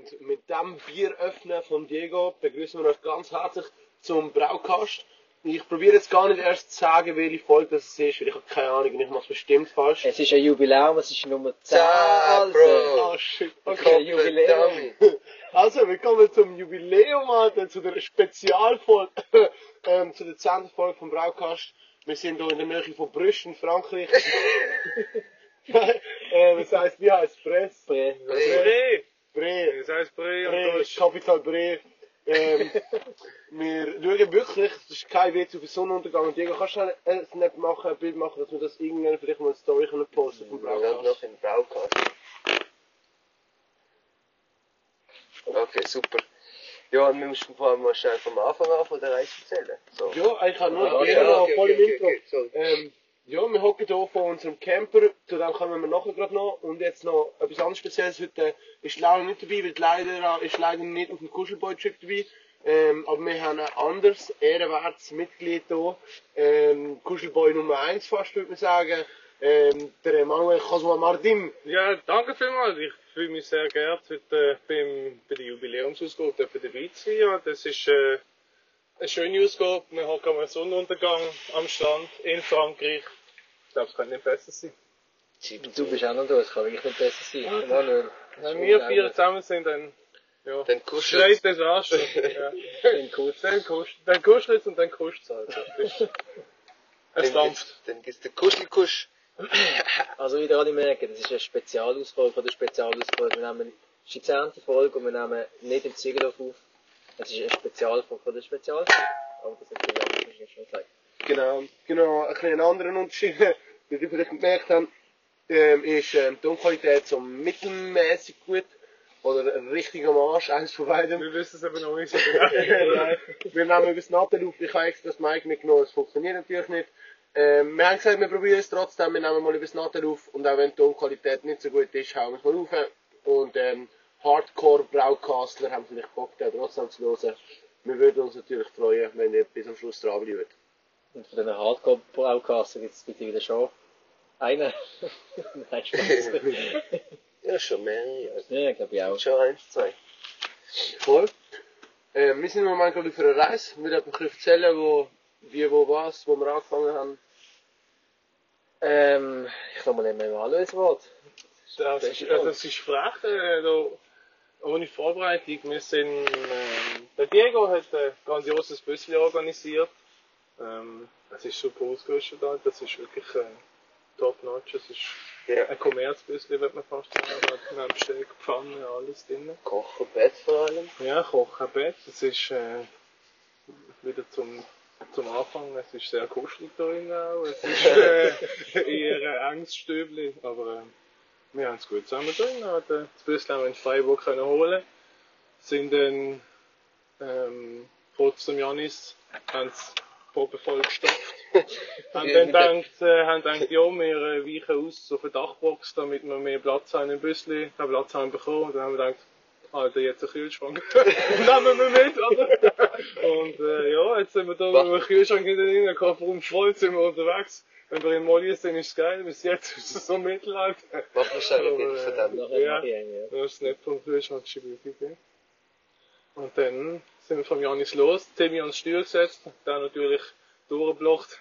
[0.00, 3.66] Und mit dem Bieröffnen von Diego begrüßen wir euch ganz herzlich
[4.00, 5.04] zum Braukast.
[5.44, 8.44] Ich probiere jetzt gar nicht erst zu sagen, welche Folge das ist, weil ich habe
[8.48, 10.06] keine Ahnung und ich mache es bestimmt falsch.
[10.06, 11.78] Es ist ein Jubiläum, es ist Nummer 10.
[11.78, 13.02] Zehn, Bro.
[13.12, 13.52] Ah, shit.
[13.64, 13.98] Okay, Okay.
[14.00, 14.94] Jubiläum.
[15.52, 19.10] Also, willkommen zum Jubiläum, Alter, zu der Spezialfolge,
[19.84, 20.70] ähm, zu der 10.
[20.74, 21.74] Folge vom Braukast.
[22.06, 24.08] Wir sind hier in der Nähe von Brüsch in Frankreich.
[25.66, 27.84] äh, das heisst, wie heisst Press?
[27.86, 29.02] Bre- Bre.
[29.40, 29.78] Bre.
[29.78, 30.96] Das heißt Bre Bre, Deutsch.
[30.96, 31.80] Kapital Bre.
[32.26, 32.70] Ähm,
[33.50, 36.26] wir schauen wirklich, das ist kein Witz auf den Sonnenuntergang.
[36.26, 39.40] Und Diego, kannst du ein Snap machen, ein Bild machen, dass wir das irgendwann vielleicht
[39.40, 41.02] mal eine Story können posten vom Ja, Braukast?
[41.04, 41.94] noch in Braukast.
[45.46, 46.18] Okay, super.
[46.92, 49.78] Ja, und wir müssen vor allem mal schnell vom Anfang an von der Reise erzählen.
[49.92, 50.12] So.
[50.12, 52.06] Ja, eigentlich auch nur Ah, okay, voll im okay, Intro.
[52.06, 52.50] okay, sorry.
[52.54, 52.92] Ähm,
[53.30, 56.58] ja, wir hocken hier von unserem Camper, zu dem kommen wir nachher gerade noch.
[56.62, 58.18] Und jetzt noch etwas anderes Spezielles.
[58.18, 62.26] Heute ist Laura nicht dabei, weil leider ist leider nicht auf dem Kuschelboy-Trip dabei.
[62.64, 65.96] Ähm, aber wir haben ein anderes, ehrenwertes Mitglied hier.
[66.34, 69.04] Ähm, Kuschelboy Nummer 1 fast, würde man sagen.
[69.40, 71.52] Ähm, der Emanuel Kasua Martin.
[71.64, 72.78] Ja, danke vielmals.
[72.78, 77.40] Ich fühle mich sehr geehrt, heute äh, beim, bei der Jubiläumsausgabe dabei zu sein.
[77.44, 78.18] Das ist äh,
[78.98, 79.84] eine schöne Ausgabe.
[79.90, 81.22] Wir haben am Sonnenuntergang
[81.54, 83.04] am Strand in Frankreich.
[83.70, 84.72] Ich glaube, es könnte nicht besser sein.
[85.76, 87.68] Du bist auch noch da, es kann wirklich nicht besser sein.
[87.68, 88.10] Manuel.
[88.38, 89.92] Wenn wir vier zusammen sind, dann,
[90.44, 92.00] ja, Dann kuschelt schon.
[92.34, 92.50] ja.
[92.90, 93.40] Den Kuss.
[93.40, 95.48] Dann kuschelt dann kuschelt's und dann kuscht es halt.
[95.78, 96.08] Ist-
[97.14, 97.80] Es Dann dampft.
[97.86, 99.08] dann gibt's den Kuschelkusch.
[100.18, 103.36] Also wie ihr alle merken, das ist eine Spezialausfolge von der Spezialausfolge.
[103.40, 103.72] Wir nehmen,
[104.04, 104.52] es ist die 10.
[104.66, 106.56] Folge und wir nehmen nicht im Ziegelhof auf.
[107.18, 108.92] Es ist eine Spezialfolge von der Spezialfolge.
[109.44, 110.86] Aber das hat Julian wahrscheinlich schon gesagt.
[111.30, 113.38] Genau, genau, ein kleinen anderen Unterschied,
[113.88, 114.88] wie ihr vielleicht gemerkt habt,
[115.48, 118.64] ähm, ist ähm, die Tonqualität so mittelmäßig gut
[119.22, 121.20] oder richtig am Arsch, eins von beiden.
[121.20, 122.50] Wir wissen es aber noch nicht so genau.
[123.52, 126.68] Wir nehmen über das Nadel auf, ich habe extra das Mic mitgenommen, es funktioniert natürlich
[126.68, 126.88] nicht.
[127.36, 130.26] Ähm, wir haben gesagt, wir probieren es trotzdem, wir nehmen mal über das Nadel auf
[130.32, 132.90] und auch wenn die Tonqualität nicht so gut ist, hauen wir es mal auf.
[133.24, 133.88] Und ähm,
[134.24, 137.36] Hardcore-Braukastler haben vielleicht Bock, den trotzdem zu hören.
[137.84, 140.56] Wir würden uns natürlich freuen, wenn ihr bis am Schluss dranbleibt.
[141.14, 143.68] Und von diesen Hardcore-Braukassen gibt es mittlerweile schon
[144.38, 144.72] einen.
[145.70, 146.30] Nein, Spaß.
[147.42, 148.44] Ja, schon mehrere.
[148.50, 148.72] Ja.
[148.72, 149.18] glaube ich auch.
[149.18, 149.94] Schon eins, zwei.
[150.98, 151.26] Voll.
[152.12, 153.82] Äh, wir sind im Moment gerade auf einer Reise.
[153.82, 155.08] Wir werden ein bisschen erzählen, wo,
[155.40, 157.18] wie, wo, was, wo wir angefangen haben.
[158.82, 161.02] Ähm, ich kann mal nicht mehr Manuel ins Wort.
[161.76, 163.86] Das ist, also das ist frech, äh, da,
[164.62, 165.58] ohne Vorbereitung.
[165.62, 169.90] Wir sind, ähm, der Diego hat ein grandioses Büsschen organisiert.
[170.60, 173.44] Ähm, es ist super ausgerüstet da, das ist wirklich äh,
[174.18, 174.74] top notch.
[174.74, 175.00] Es ist
[175.46, 175.66] Ja.
[175.66, 177.58] ein Kommerzbüsschen, wird man fast sagen.
[177.70, 179.56] Wir haben Steg, Pfanne, alles drin.
[179.64, 180.88] Kochen, Bett vor allem.
[180.98, 182.84] Ja, Kochen, Bett, das ist äh,
[184.02, 184.62] wieder zum,
[185.12, 187.42] zum Anfang, es ist sehr kuschelig da drin auch.
[187.44, 187.86] Es ist
[188.76, 192.62] äh, eher ein enges Stübli, aber äh, wir haben es gut zusammen drin.
[192.88, 194.82] Das Büsschen haben wir in Freiburg können holen.
[195.60, 196.40] Sind dann
[197.20, 197.88] ähm,
[198.18, 199.16] dem Janis
[199.52, 199.92] haben sie
[200.32, 201.34] Probe voll gestopft.
[202.14, 206.24] haben dann gedacht, äh, haben gedacht, ja, wir äh, weichen aus auf eine Dachbox, damit
[206.24, 207.72] wir mehr Platz haben im Büsschen.
[207.78, 208.64] Den Platz haben wir bekommen.
[208.64, 209.26] Und dann haben wir gedacht,
[209.72, 210.82] Alter, jetzt ein Kühlschrank.
[210.94, 212.48] Nehmen wir mit, oder?
[213.22, 216.92] Und äh, ja, jetzt sind wir da mit dem Kühlschrank in den Innenraum voll, sind
[216.92, 217.64] wir unterwegs.
[217.88, 219.24] Wenn wir in Molly sind, ist es geil.
[219.24, 221.02] Bis jetzt ist es so Mittelalter.
[221.14, 222.60] Mach wahrscheinlich nicht von äh, dem.
[222.60, 222.82] Ja.
[223.30, 225.16] Das ist nicht vom Kühlschrank gegeben.
[226.34, 230.20] Und dann sind wir vom Janis los, Timmy ans Steuer gesetzt, der natürlich
[230.68, 231.38] durchgeblockt,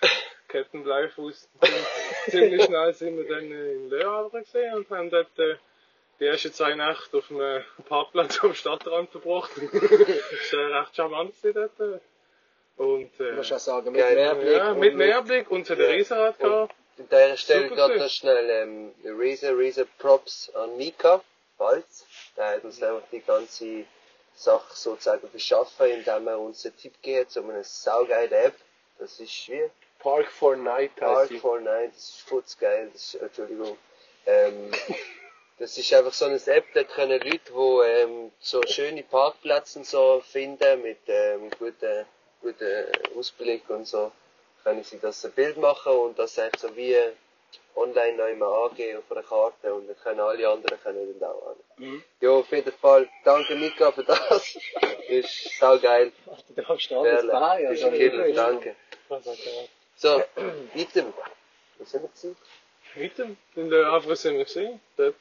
[0.47, 1.49] Kettenbleifuß.
[2.29, 5.55] Ziemlich schnell sind wir dann in Le Havre gesehen und haben dort äh,
[6.19, 9.49] die ersten zwei Nächte auf einem Parkplatz am Stadtrand verbracht.
[9.57, 11.79] das ist äh, recht charmant dort.
[11.79, 11.99] äh.
[12.77, 13.95] Und Du musst äh, auch sagen, mit.
[14.13, 14.55] Mehrblick.
[14.57, 15.95] ja, und mit Mehrblick und so der Ja.
[15.95, 16.75] Riesenrad gehabt.
[16.99, 18.03] An dieser Stelle Super gerade gewesen.
[18.05, 21.23] noch schnell ähm, Riesen, Riesen Props an Mika
[21.57, 22.05] Balz.
[22.37, 23.85] Der hat uns einfach die ganze
[24.39, 28.55] Sache sozusagen verschaffen, indem er uns einen Tipp gegeben hat, so eine saugeile App.
[28.97, 29.69] Das ist wie
[29.99, 31.39] Park for Night heißt Park sie.
[31.39, 33.77] for Night, das ist futzgeil, das ist, Entschuldigung.
[34.25, 34.71] Ähm,
[35.59, 39.85] das ist einfach so eine App, da können Leute, die ähm, so schöne Parkplätze und
[39.85, 42.05] so finden, mit ähm, guten,
[42.41, 42.85] guten
[43.17, 44.11] Ausblick und so,
[44.63, 46.95] können sie das ein Bild machen und das einfach so wie
[47.75, 51.47] online noch immer angeben auf einer Karte und dann können alle anderen können dann auch
[51.47, 51.55] an.
[51.77, 52.03] Mhm.
[52.21, 54.57] Ja, auf jeden Fall, danke Mika für das.
[55.07, 56.11] ist saugeil.
[56.55, 57.31] Du hast Strand ins Perle.
[57.31, 57.69] Paar, ja.
[57.71, 58.35] Ist wirklich.
[58.35, 58.75] danke.
[59.95, 60.23] So,
[60.75, 61.13] Item.
[61.79, 62.35] Was haben wir gesehen?
[62.95, 63.27] Weiter.
[63.55, 64.79] In der Havre sind wir gesehen.
[64.97, 65.15] Dort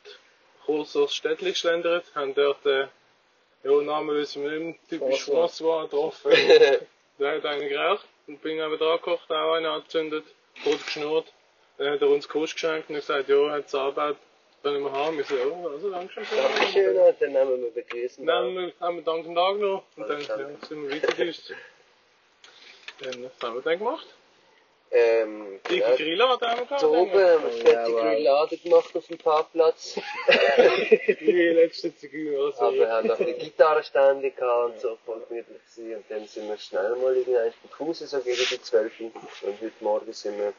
[0.65, 2.89] kurz durchs Städtchen geschlendert, haben dort äh,
[3.65, 5.01] Ja, Namen wissen wir nicht mehr.
[5.01, 5.49] Typisch François.
[5.49, 6.33] François getroffen.
[7.19, 10.25] Der hat einen geraucht und bin eben dran gekocht, auch einen angezündet,
[10.63, 11.33] kurz geschnurrt.
[11.79, 14.17] Dann hat er uns Kuss geschenkt und gesagt, ja, hat Arbeit,
[14.63, 15.19] können wir haben.
[15.21, 16.25] Ich so, ja, also danke schön.
[16.37, 18.27] Dankeschön, dann nehmen wir begrüßen.
[18.27, 21.55] Dann haben wir, haben wir Dank und Tag noch und dann ja, sind wir weitergedüst.
[23.01, 24.07] Dann, was haben wir dann gemacht?
[24.91, 26.83] Ähm, Dicke ja, Grillade haben wir gehabt.
[26.83, 28.01] da oben haben wir Ja, fette wow.
[28.01, 30.01] Grillade gemacht auf dem Parkplatz.
[31.21, 32.47] Die letzte Zigeuner.
[32.47, 35.97] Also, Aber wir haben noch eine Gitarrenstände gehabt und so, voll gemütlich gewesen.
[35.97, 39.13] Und dann sind wir schnell mal irgendwann bei Hause, so gegen die 12 Uhr.
[39.43, 40.55] Und heute Morgen sind wir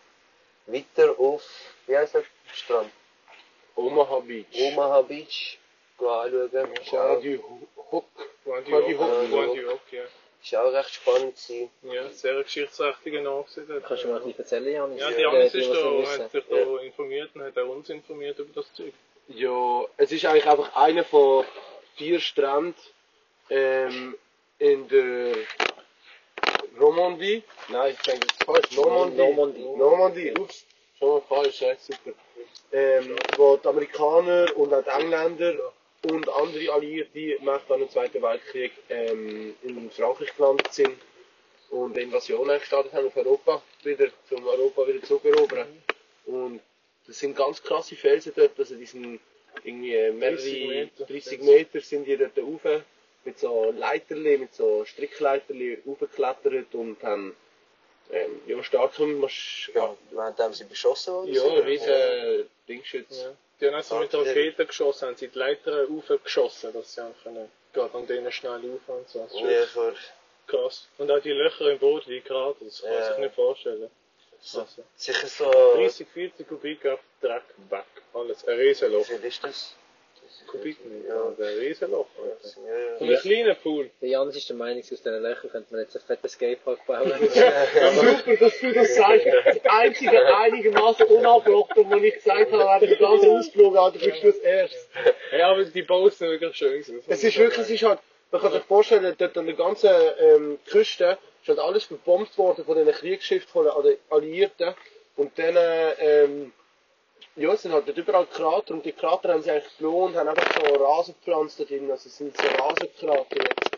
[0.71, 1.43] weiter auf,
[1.87, 2.23] wie heisst der
[2.53, 2.91] Strand?
[3.75, 4.47] Omaha Beach.
[4.53, 5.59] Omaha Beach.
[5.97, 6.85] Gehen anschauen.
[6.85, 7.39] Shadi
[7.91, 8.05] Hook.
[8.45, 9.31] Wandy Hock.
[9.31, 10.03] Wandy Hock, ja.
[10.41, 11.69] Ist auch recht spannend gewesen.
[11.83, 13.67] Ja, sehr geschichtsträchtiger Nachsehen.
[13.85, 14.99] Kannst du mir ein bisschen erzählen, Janis?
[15.01, 18.53] Ja, die Janis ist da, hat sich da informiert und hat auch uns informiert über
[18.61, 18.93] das Zeug.
[19.27, 21.45] Ja, es ist eigentlich einfach einer von
[21.97, 22.75] vier Stränden
[23.49, 24.15] ähm,
[24.59, 25.35] in der
[26.79, 27.43] Romandie.
[27.69, 28.71] Nein, ich denke, das ist falsch.
[28.75, 29.17] Normandie.
[29.17, 29.63] Normandie.
[29.77, 30.65] Normandie, ups,
[30.97, 32.11] schon mal falsch, ja, super.
[32.71, 35.55] Ähm, wo die Amerikaner und auch die Engländer
[36.03, 40.97] und andere Alliierte nach dem Zweiten Weltkrieg ähm, in Frankreich gelandet sind
[41.71, 45.67] und eine Invasion gestartet haben auf Europa, wieder, zum Europa wieder zurückerobern.
[46.25, 46.61] Und
[47.07, 49.19] das sind ganz krasse Felsen dort, also die sind
[49.63, 51.05] irgendwie äh, 30 mehrere Meter.
[51.05, 52.83] 30 Meter sind die dort rauf,
[53.25, 57.35] mit so Leiterli, mit so Strickleiterli aufgeklettert und haben
[58.11, 61.59] ähm, ja, stark Masch ja, Während haben sie beschossen worden ja, sind.
[61.65, 63.21] riesen Dingschütze.
[63.23, 63.31] Ja.
[63.61, 67.93] Die haben also mit Raketen geschossen, haben sie die Leiter raufgeschossen, dass sie können, gerade
[67.97, 69.27] an denen schnell rauf und so.
[69.45, 69.93] Ja, vor,
[70.47, 70.87] krass.
[70.97, 73.07] Und auch die Löcher im Boden, die Krater, das kann man Ja.
[73.09, 73.91] sich nicht vorstellen.
[74.41, 75.51] so, Also, sicher so.
[75.75, 77.83] 30, 40 Kubik auf Dreck weg.
[78.13, 79.07] Alles, ein Riesenloch.
[79.09, 79.75] Wie viel ist das?
[80.51, 81.27] Kubikmeter, Ja.
[81.37, 82.07] ein Riesenloch.
[82.17, 82.23] Ja,
[82.79, 82.95] ja.
[82.99, 83.89] Und ein kleiner Pool.
[84.01, 87.11] Der Janis ist der Meinung, aus diesen Löchern könnte man jetzt ein fettes Skatepark bauen.
[87.21, 89.25] Super, dass du das sagst.
[89.45, 94.23] Das einzige einigermaßen unabgebrochen, wo ich gesagt habe, habe ich ganz ausgeflogen, aber du bist
[94.23, 94.89] das erst.
[95.37, 96.71] Ja, aber die Baus sind wirklich schön.
[96.71, 97.01] gewesen.
[97.07, 97.99] Es ist wirklich, es ist halt,
[98.31, 102.65] man kann sich vorstellen, dort an der ganzen ähm, Küste ist halt alles gebombt worden
[102.65, 104.75] von den Kriegsschiffen von den Alli- Alliierten.
[105.15, 105.57] Und dann,
[105.99, 106.53] ähm,
[107.35, 110.27] ja, es sind halt dort überall Krater und die Krater haben sie eigentlich gelohnt, haben
[110.27, 113.71] einfach so Rasen gepflanzt da drin, also es sind so Rasenkrater jetzt.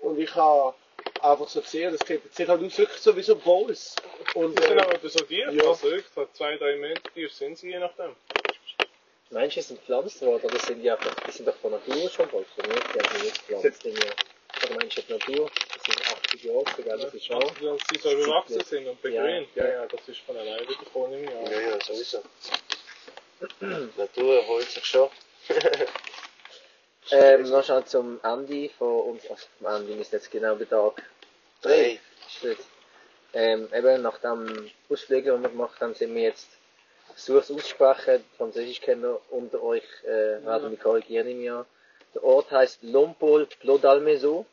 [0.00, 0.74] Und ich habe
[1.22, 3.96] einfach so gesehen, das sieht, das sieht halt aus wirklich so wie so Bowls.
[4.34, 5.68] Und, Die sind äh, aber etwa so tief, Ja.
[5.68, 8.14] also wirklich so zwei, drei Meter tief sind sie, je nachdem.
[9.32, 12.10] Meinst du, die sind gepflanzt worden oder sind die einfach, die sind doch von Natur
[12.10, 12.82] schon funktioniert?
[12.94, 13.84] Die haben die nicht gepflanzt.
[13.84, 13.90] Die,
[14.66, 15.50] oder meinst du die Natur?
[15.74, 16.98] Das sind 80 Jahre, gell?
[16.98, 17.40] Das ist schon.
[17.40, 17.52] Dass
[17.92, 19.48] sie so bewachsen sind und begrünt.
[19.54, 19.64] Ja.
[19.64, 21.50] Ja, ja, das ist von alleine gekommen im Jahr.
[21.50, 22.22] Ja, ja, sowieso.
[23.60, 25.08] Die Natur erholt sich schon.
[27.12, 31.02] Ähm, noch schnell zum Ende von uns, also zum Ende ist jetzt genau der Tag.
[31.60, 31.98] Drei.
[32.28, 32.66] Ist das.
[33.32, 36.48] Ähm, eben nach dem Ausflug, den wir gemacht haben, sind wir jetzt
[37.06, 38.24] versucht auszusprechen.
[38.36, 41.66] Französischkenner unter euch äh, werden mich korrigieren im Jahr.
[42.14, 44.46] Der Ort heißt Lompol Plodalmeso.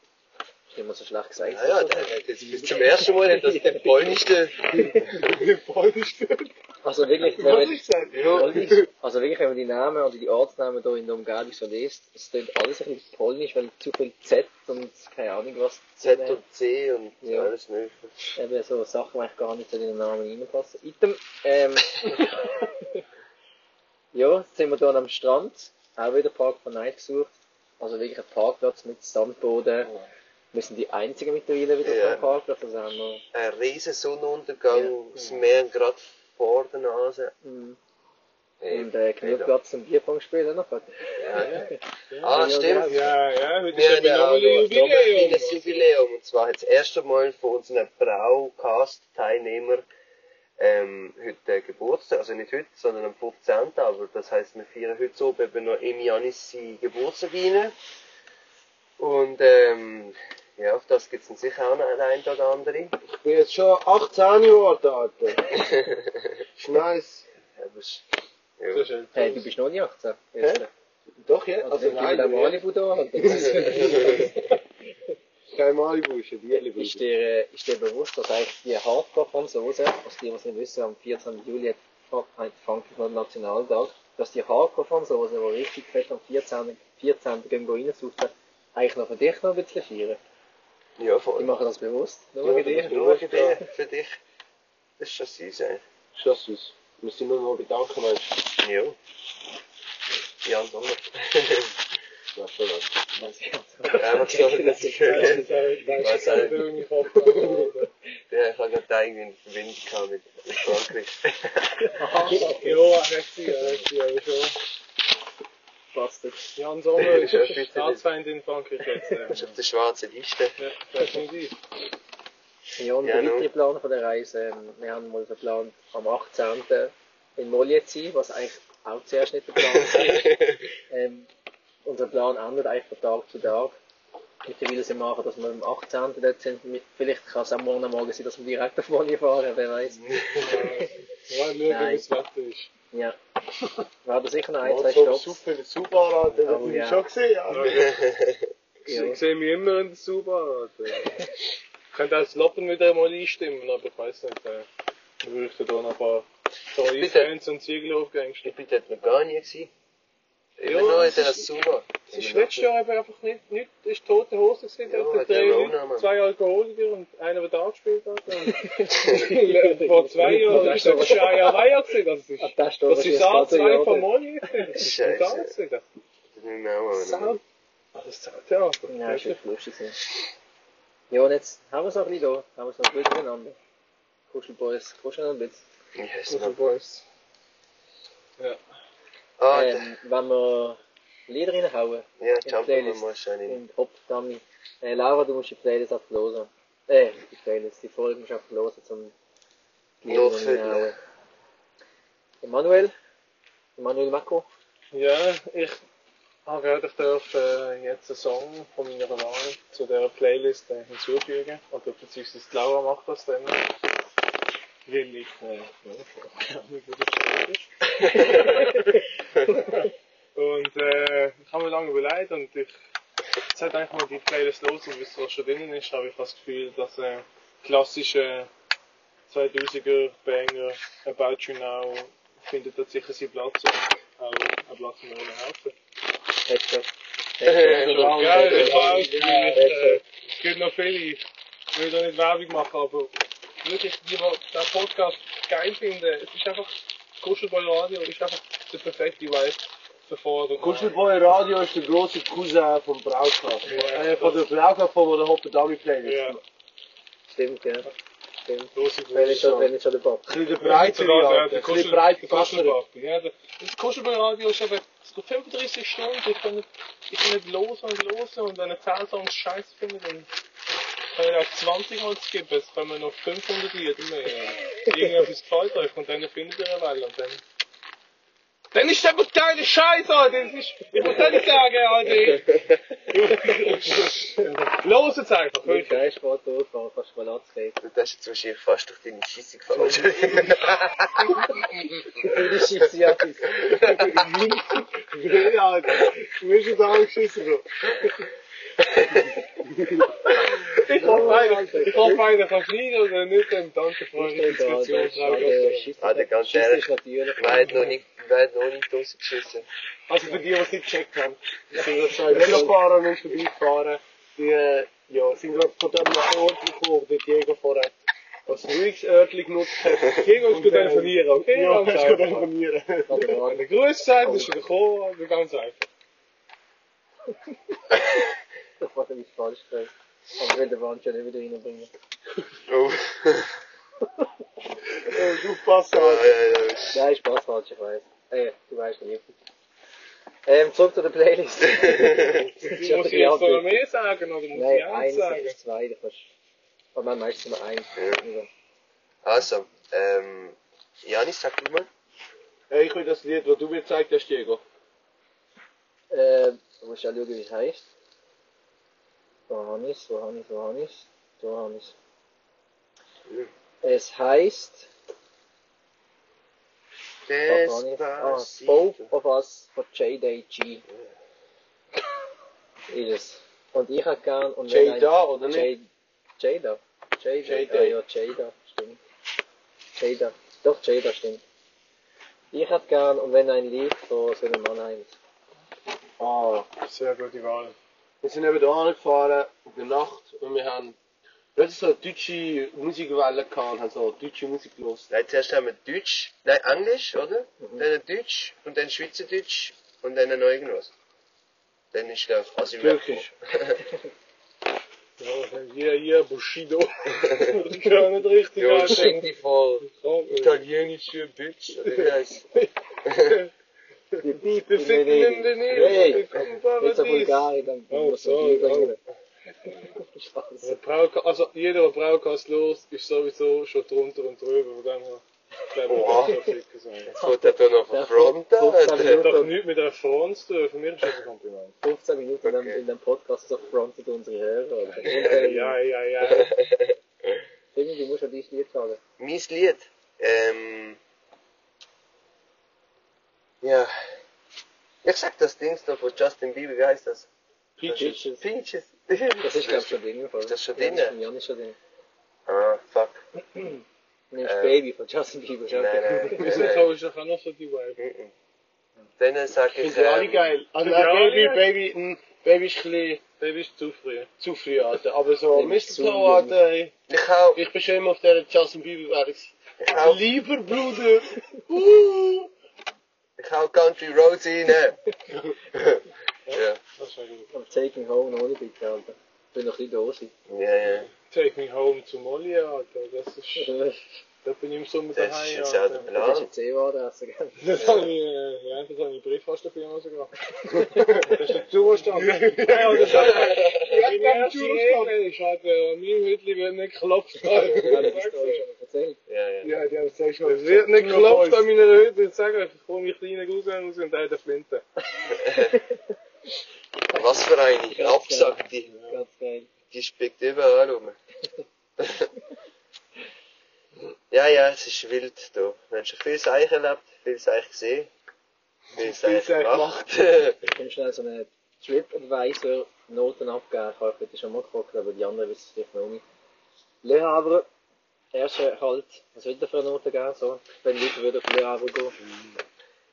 [0.77, 1.53] Immer so schlecht gesagt.
[1.53, 4.49] Ja, ja, der, das ist zum ersten Mal, hat das der polnischste.
[6.83, 7.53] Also wirklich, wenn man?
[7.55, 11.65] Polnisch, also wirklich, wenn man die Namen oder die Ortsnamen hier in der Umgebung so
[11.65, 15.81] liest, es klingt alles ein bisschen polnisch, weil zu viel Z und keine Ahnung was.
[15.95, 17.41] Z und C und Ja.
[17.41, 17.97] alles mögliche.
[18.41, 20.79] Eben so Sachen, die eigentlich gar nicht in den Namen reinpassen.
[20.83, 21.75] Item, ähm,
[24.13, 25.53] ja, jetzt sind wir hier am Strand,
[25.95, 27.31] auch wieder Park von Night gesucht.
[27.79, 29.87] Also wirklich ein Parkplatz mit Sandboden.
[30.57, 32.05] Wir sind die einzigen mittlerweile wieder Ja.
[32.07, 35.97] auf dem Parkplatz, also haben wir, Ein riesen Sonnenuntergang, das Meer gerade
[36.35, 37.31] vor der Nase.
[37.43, 37.73] mm,
[38.61, 40.65] Ey, und äh, genug Platz zum Bierpong spielen noch.
[40.71, 40.79] Ja,
[41.43, 41.67] ja.
[42.23, 42.91] Ah, stimmt.
[42.91, 44.89] Ja, ja, heute Wir ist haben ja ja ein Jubiläum.
[44.89, 46.13] kleines Jubiläum.
[46.15, 49.83] Und zwar hat das erste Mal von unseren Braucast-Teilnehmern
[50.57, 52.17] ähm, heute äh, Geburtstag.
[52.17, 53.53] Also nicht heute, sondern am 15.
[53.75, 57.71] Aber das heisst, wir feiern heute so eben noch im Janis Geburtstag rein.
[58.97, 60.15] Und ähm,
[60.57, 62.77] ja, auf das gibt es sicher auch noch ein, ein oder andere.
[62.77, 62.89] Ich
[63.23, 65.27] bin jetzt schon 18 Jahre alt, Alter.
[66.57, 67.25] Ist nice.
[67.57, 68.01] Ja, das,
[68.59, 68.67] ja.
[68.69, 70.13] ist halt Hey, du bist noch nicht 18.
[70.33, 70.65] Jetzt, Hä?
[71.27, 71.57] Doch, ja.
[71.59, 72.27] Also, Also, nein, ja.
[72.27, 72.97] Malibu da.
[75.55, 76.69] Kein Malibu, ist ein Bierli.
[76.81, 80.83] Ist dir, äh, ist dir bewusst, dass eigentlich die Hardcore-Franzosen, also die, was nicht wissen,
[80.83, 81.41] am 14.
[81.45, 81.75] Juli hat
[82.09, 86.77] Fra- hat Frankreich noch Nationaltag, dass die Hardcore-Franzosen, die richtig fett am 14.
[86.99, 87.49] 14.
[87.49, 88.29] gehen reinsuchen,
[88.75, 90.17] eigentlich noch für dich noch ein bisschen feiern.
[90.99, 91.43] Ja, Die voll.
[91.43, 92.21] machen das bewusst.
[92.33, 92.89] Nur Ja, das dir.
[92.89, 94.07] Nur für dich, für dich.
[94.99, 95.27] Das ist schon.
[96.15, 96.73] Ist das süß?
[97.01, 98.21] Müsst ihr nur mal bedanken, Mensch.
[98.69, 98.83] Ja.
[100.49, 100.87] Ja, Sommer.
[102.37, 103.21] Was soll das?
[103.21, 103.51] Weiß ich
[104.65, 105.37] dass ich Das
[106.03, 107.09] Was ist irgendwie Kopf.
[108.31, 110.23] Ja, ich habe gerade irgendwie eine Verbindung gehabt mit
[110.57, 111.07] Frankreich.
[112.63, 114.49] Ja, richtig, richtig, aber schon.
[115.97, 116.33] Bastard.
[116.55, 117.65] Jan Sommer ist Ja, bitte.
[117.65, 119.11] Staatsfeind in Frankreich jetzt.
[119.11, 119.27] äh.
[119.27, 120.43] Das ist auf der schwarzen Liste.
[120.57, 121.51] Ja, definitiv.
[122.79, 126.07] Ja, und Ja, der weitere Plan von der Reise, ähm, wir haben mal verplant, am
[126.07, 126.63] 18.
[127.37, 128.51] in Molje zu sein, was eigentlich
[128.83, 130.57] auch zuerst nicht der Plan war.
[130.97, 131.25] ähm,
[131.85, 133.71] unser Plan ändert eigentlich von Tag zu Tag.
[134.47, 136.21] Mittlerweile sind wir nachher, dass wir am 18.
[136.21, 136.61] dort sind.
[136.97, 139.99] Vielleicht kann es am Morgen Morgen sein, dass wir direkt auf Molje fahren, wer weiß.
[141.29, 141.95] Ja, schauen, wie Nein.
[141.97, 142.69] das Wetter ist.
[142.91, 143.13] Ja.
[144.05, 145.23] Wir haben sicher noch ein, zwei Stops.
[145.23, 146.87] super, der Super, Alter, das Oh, hab ich ja.
[146.87, 147.63] schon gesehen, ja.
[149.11, 150.67] Ich sehe mich immer in der Subaru.
[150.85, 151.63] Ich
[151.93, 154.45] könnte als Loppen wieder mal einstimmen, aber ich weiß nicht.
[154.45, 154.61] Äh,
[155.23, 156.23] ich bräuchte da noch ein paar
[156.75, 157.19] treue Bitte.
[157.19, 158.49] Fans und Ziegelaufgängste.
[158.49, 159.69] Ich bin dort noch gar nie gewesen.
[160.57, 161.83] Immer Ja, noch in es der ist- Suba.
[162.09, 164.91] Es ist letztes Jahr eben einfach nicht, nicht ist tote Hose gewesen.
[164.91, 165.99] Ja, dort drei der Leute, Mann.
[165.99, 168.23] zwei Alkoholiker und einer, der da gespielt hat.
[169.87, 170.95] Vor zwei Jahren ist das
[171.83, 172.05] gewesen.
[172.05, 173.99] Das ist, Ab der Stunde das ist ist das A2 Jahr von dort.
[173.99, 174.67] Molly gewesen.
[174.73, 175.67] Das ist Scheiße.
[175.67, 175.81] gewesen.
[176.35, 177.39] Das machen.
[177.93, 178.15] Ah, Das
[178.47, 178.89] Theater.
[178.97, 179.73] Ja, ist wirklich lustig.
[179.77, 179.93] gewesen.
[181.11, 182.43] Ja, und jetzt haben wir es noch ein bisschen da.
[182.61, 183.51] Haben wir es noch gut miteinander.
[184.31, 185.63] Kuschelboys, kuscheln ein bisschen.
[185.95, 187.03] Yes, Kuschel man.
[189.39, 190.77] Ah, Ähm, wenn wir
[191.27, 193.51] Lieder reinhauen, ja, in die jumpen wir Playlist, mal schnell in.
[193.51, 194.39] in Hop Dummy.
[194.81, 196.47] Äh, Laura, du musst die Playlist einfach hören.
[196.87, 199.11] Äh, die Playlist, die Folge musst du einfach hören, zum
[200.03, 200.93] Lieder reinhauen.
[202.41, 202.91] Emanuel?
[203.77, 204.43] Emanuel Mako?
[204.91, 205.17] Ja,
[205.53, 205.71] ich
[206.45, 210.83] habe gehört, ich darf äh, jetzt einen Song von meiner Wahl zu dieser Playlist äh,
[210.85, 211.59] hinzufügen.
[211.71, 213.41] Oder beziehungsweise die Laura macht das dann.
[214.87, 215.25] Äh, wie
[216.87, 216.97] das
[217.49, 217.61] ist.
[220.35, 222.67] Und äh, ich habe mir lange überlegt und ich
[223.59, 226.35] hat eigentlich mal die Playlist los und wisst, was schon drin ist, habe ich das
[226.35, 227.17] Gefühl, dass äh,
[227.63, 228.47] klassische
[229.33, 230.71] 2000er Banger
[231.05, 231.95] About You Now
[232.43, 233.73] findet dort sicher seinen Platz und
[234.23, 234.31] auch
[234.69, 235.25] einen Platz in meinem.
[236.47, 236.85] Headshot.
[237.39, 241.25] Ja, ich weiß, äh, es gibt noch viele, ich
[241.77, 243.07] will da nicht Werbung machen, aber
[243.69, 245.17] wirklich, die, die den Podcast
[245.49, 246.67] geil finden, es ist einfach,
[247.21, 248.39] Kuschelboy Radio ist einfach
[248.71, 249.53] der perfekte Vibe
[250.09, 250.61] davor.
[250.61, 253.71] Kuschelboy Radio ist der grosse Cousin vom Brautkasten.
[253.79, 256.13] Äh, von der Brautkasten von der Hoppe Dummy Playlist.
[256.17, 256.27] Ja.
[256.29, 256.37] Ein
[257.33, 257.73] Stimmt, ja.
[258.43, 258.69] Stimmt.
[259.09, 260.21] Wenn ich schon, wenn ich schon der Bock.
[260.25, 262.57] bisschen der breitere, Ja, der Ein bisschen Kuschel- breit der gefasster.
[262.57, 263.19] Kuschelpapi, ja.
[263.19, 266.67] der- Das Kuschelboy-Radio ist eben, es geht 35 Stunden, ich kann nicht,
[267.11, 270.25] ich kann nicht los und los und wenn ich 10 Songs scheiße finde, dann
[271.17, 274.25] kann ich auch 20 Mal skippen, es kommen noch 500 Lieder mehr.
[274.85, 277.27] Irgendetwas gefällt euch und dann findet ihr eine Welle und dann...
[278.73, 280.43] Dann ist einfach geile Scheiße, Alter.
[280.43, 282.39] Das ist, ich muss das nicht sagen, Alter.
[284.89, 287.71] Los jetzt einfach, Wenn ich kein Sport durchfahre, kannst du mal anzugehen.
[287.81, 289.89] Du hast jetzt wahrscheinlich fast durch deine Scheisse gefallen.
[292.51, 293.33] Die Schiffsjacke.
[295.53, 295.93] Ja, Alter.
[296.41, 297.61] Mir ist es angeschissen so.
[300.89, 305.09] Ich hoffe, einer, ich hoffe, einer kann fliegen oder nicht, dann danke für eure Diskussion.
[306.01, 306.79] Alter, ganz Schiss ehrlich.
[306.79, 307.35] ist natürlich.
[307.41, 309.61] Wer hat noch nicht, wer hat noch nicht rausgeschissen?
[310.09, 311.35] Also für die, die es nicht gecheckt haben,
[311.71, 313.99] die sind gerade zwei Velofahrer an uns vorbeigefahren.
[314.37, 316.07] Die äh, ja, sind gerade von dem
[316.41, 317.91] Ort gekommen, wo der Diego vorher
[318.47, 320.25] als Ruhigsortli genutzt hat.
[320.25, 321.61] Diego ist gut Und, äh, informieren, okay?
[321.63, 322.41] Ja, ganz das ist gut einfach.
[322.41, 322.83] informieren.
[322.87, 325.87] Wenn der Grüß sagt, ist er gekommen, also ganz einfach.
[328.79, 329.89] Ich weiß nicht, wie es falsch ist.
[330.41, 331.89] Aber ich will den Wand schon nicht wieder reinbringen.
[332.71, 332.91] Oh.
[335.07, 336.75] Äh, Du passt Ja, ja, ja.
[336.95, 338.01] Nein, Spaß falsch, ich weiß.
[338.31, 339.21] Äh, du weißt nicht.
[340.45, 341.59] Ähm, zurück zu der Playlist.
[341.61, 341.69] Muss
[342.61, 345.43] ich jetzt noch mehr sagen oder muss Nein, ich eins eins, sagen?
[345.43, 346.17] sechs, zwei, das kannst
[346.93, 347.85] Aber man meistens nur eins.
[347.97, 348.47] Also,
[349.23, 350.49] Also, ähm,
[351.03, 351.85] Janis, sag du mal.
[352.69, 354.59] Hey, ich will das Lied, das du mir gezeigt hast, Diego.
[356.09, 357.85] Äh, du musst ja schauen, wie es heisst.
[359.49, 361.05] Da habe ich wo habe ich wo habe ich
[361.41, 361.95] Da habe ich
[363.81, 364.87] Es heißt,
[367.99, 370.81] ah, Both of Us von J.D.G.
[372.95, 373.41] Ist es.
[373.73, 375.81] Und ich hätte gern, und Jada, oder nicht?
[376.39, 376.79] Jada.
[377.21, 377.39] Jada.
[377.39, 377.79] Jada.
[377.79, 378.99] Ah, ja, Jada, stimmt.
[379.99, 380.31] Jada.
[380.63, 381.41] Doch, Jada stimmt.
[382.51, 385.05] Ich hätte gern, und wenn ein Lied von so einem Mannheim.
[386.19, 387.73] Ah, Sehr gute Wahl.
[388.27, 390.93] Wir sind eben da angefahren, in der Nacht, und wir haben
[391.55, 395.09] plötzlich so eine deutsche Musikwelle gehabt und haben so deutsche Musik gelost.
[395.11, 397.45] Nein, zuerst haben wir Deutsch, nein, Englisch, oder?
[397.79, 400.91] Dann Deutsch und dann Schweizerdeutsch und dann noch irgendwas.
[401.93, 402.79] dann ist ich quasi.
[402.79, 403.31] Türkisch.
[405.19, 406.79] Ja, hier, hier, Bushido.
[407.69, 409.89] Ich kann nicht richtig Ja, schick die voll.
[410.31, 411.77] Italienische Bitch.
[411.77, 412.45] oder wie heißt
[414.11, 416.29] Wir ficken in den.
[416.31, 417.07] Komm, jetzt auf.
[417.07, 418.95] Bulgarien, dann Oh, muss man so, die bringen.
[420.15, 420.75] Der Spaß.
[420.81, 424.73] Brauka also jeder, der Braukast los, ist sowieso schon drunter und drüber.
[424.75, 425.19] Von dem her,
[425.69, 426.27] ich glaube, Oha.
[426.27, 426.93] das muss ficken sein.
[427.07, 428.57] Jetzt wird er da noch Ja, verfronten.
[428.59, 430.69] 15 Das hat doch nichts mit einer Front zu tun.
[430.69, 431.73] Für mich ist das ein Kompliment.
[431.81, 432.79] 15 Minuten in dem- Okay.
[432.79, 435.01] in dem Podcast so frontet unsere Hörer.
[435.49, 436.27] Ja, ja, ja.
[437.75, 438.95] Irgendwie musst du dein Lied sagen.
[439.19, 439.77] Mein Lied.
[440.19, 440.97] Ähm.
[443.67, 443.87] Ja.
[445.03, 447.27] Ich sag das Ding da von Justin Bieber, wie heißt das?
[447.77, 448.39] Peaches.
[448.39, 448.83] Peaches.
[449.07, 450.29] Das ist, glaube ich, schon drin.
[450.39, 451.75] Ist das schon Ja, das ist ist schon drin.
[452.47, 453.09] Ah, fuck.
[454.31, 455.65] Nimmst Äh, Baby von Justin Bieber.
[455.81, 456.75] Nein, nein, Wieso nein.
[456.77, 458.13] habe ich doch auch noch so die Vibe?
[459.19, 459.93] Dann sag Ich ich.
[459.93, 460.65] finde die alle ähm, geil.
[460.73, 461.47] Also, Baby?
[461.55, 464.25] Baby, mm, Baby ist ein bisschen Baby ist zu früh.
[464.39, 465.13] zu früh, Alter.
[465.15, 466.35] Aber so, ist Mistletoe.
[466.35, 466.91] Alter, ey.
[467.07, 467.53] Ich hau.
[467.55, 469.35] Ich bin schon immer auf der Justin Bieber Welt.
[469.79, 470.13] Ich hau.
[470.13, 471.21] Lieber Bruder.
[471.69, 472.49] Uh.
[473.37, 474.67] Ich hau Country Roads rein.
[474.67, 474.97] ja.
[476.99, 477.47] Das war gut.
[477.53, 479.13] Aber Taking Home ohne bitte, Alter.
[479.49, 481.03] Ich bin noch ein bisschen Ja, ja.
[481.31, 482.99] Take me home to Molly, Alter.
[483.11, 483.47] Das ist,
[484.45, 484.51] da.
[484.51, 485.99] da bin ich im Sommer Das daheim, ist jetzt auch der Das Alter.
[485.99, 486.37] ist Plan.
[486.37, 487.51] eine C-Adresse, gell?
[487.65, 490.29] Das habe ich, äh, ja, das habe ich Briefkastenfirma sogar.
[491.29, 492.23] Das ist der Zustand.
[492.23, 497.43] ja, das ist Meine erste Regel ist halt, äh, an meinem Hütli wird nicht geklopft.
[497.43, 499.17] Ja, das ist da schon mal erzählt.
[499.29, 499.63] Ja, ja.
[499.65, 500.51] Ja, die haben es schon.
[500.51, 502.23] Es wird nicht geklopft an meiner Hütte.
[502.23, 504.81] Ich sage, ich hole mich kleinen raus raus und der hat Flinte.
[507.21, 508.83] Was für eine Abgesagte.
[509.11, 509.63] Ganz geil.
[509.93, 511.09] Die spickt überall rum.
[514.31, 515.73] Ja, ja, es ist wild da.
[515.89, 518.07] Wir haben schon viel Seich erlebt, viel Seich gesehen,
[518.95, 520.05] viel Seich gemacht.
[520.61, 521.47] Ich kann schnell so einen
[521.85, 523.89] Trip-Advisor Noten abgeben.
[523.91, 526.25] Ich habe heute schon mal gefragt, aber die anderen wissen es vielleicht noch nicht.
[527.03, 527.65] Le Havre,
[528.33, 530.33] erste halt, was würde ihr für eine Note geben?
[530.33, 532.11] So, wenn Leute würden auf Le Havre gehen,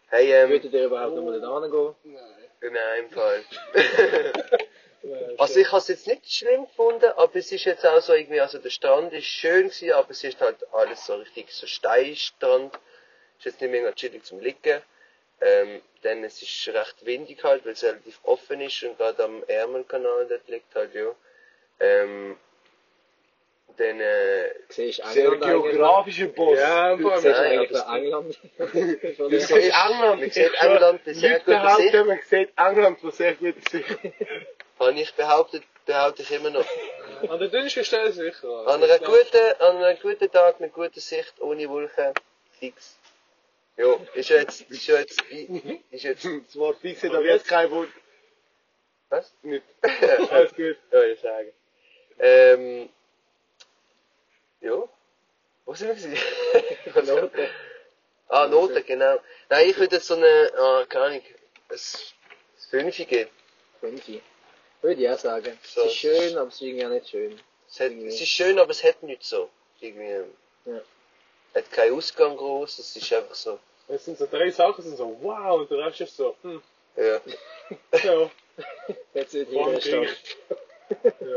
[0.08, 1.94] hey, ähm, würdet ihr überhaupt nochmal da hingehen?
[2.60, 3.44] nein, im Fall.
[5.38, 8.40] Also ich habe es jetzt nicht schlimm gefunden, aber es ist jetzt auch so irgendwie,
[8.40, 12.74] also der Strand ist schön gewesen, aber es ist halt alles so richtig so Steinstrand.
[13.38, 14.80] Ist jetzt nicht mega chillig zum Liegen.
[15.40, 19.42] Ähm, denn es ist recht windig halt, weil es relativ offen ist und gerade am
[19.46, 21.14] Ärmelkanal dort liegt halt, ja.
[21.80, 22.36] Ähm,
[23.76, 26.58] dann, äh, Siehst du Sehr geografischer Boss.
[26.58, 28.38] Ja, Du vor siehst Nein, eigentlich England.
[29.18, 30.20] Du siehst England.
[30.20, 33.98] Man sieht England mit sehr behaupten, man sieht England von sehr guter Sicht.
[34.78, 36.66] habe ich behauptet, behaupte ich immer noch.
[37.28, 38.66] An der dünnsten Stelle sicher.
[38.66, 42.12] An einem guten, an einem guten Tag mit guter Sicht, ohne Wolken,
[42.58, 42.96] fix.
[43.76, 45.20] Jo, ist ja jetzt, ist ja jetzt,
[45.90, 47.88] ist jetzt, Das Wort fix hat aber jetzt kein Wort.
[49.08, 49.32] was?
[49.42, 49.64] Nicht.
[50.30, 50.76] Alles gut.
[50.92, 51.52] Ja, ich sagen.
[52.18, 52.88] Ähm,
[54.60, 54.88] jo.
[55.64, 57.02] Wo sind wir?
[57.02, 57.48] Noten.
[58.28, 59.18] ah, Noten, genau.
[59.48, 61.22] Nein, ich würde jetzt so eine, ah, keine Ahnung,
[61.70, 61.78] ein,
[62.70, 63.30] Fünfe geben.
[63.80, 64.22] Fünfi.
[64.84, 65.58] Würde ich auch sagen.
[65.62, 65.80] So.
[65.80, 67.40] Es ist schön, aber es ist irgendwie auch nicht schön.
[67.66, 69.48] Es, hat, es ist schön, aber es hat nicht so.
[69.80, 70.30] Irgendwie.
[70.66, 70.80] Ja.
[71.54, 73.58] Hat keinen Ausgang groß, es ist einfach so.
[73.88, 76.62] Es sind so drei Sachen, sind so wow, und der Rest ist so, hm,
[76.96, 77.18] Ja.
[78.02, 78.30] ja,
[79.14, 79.82] Jetzt wird.
[79.82, 80.06] Stadt.
[81.02, 81.36] ja.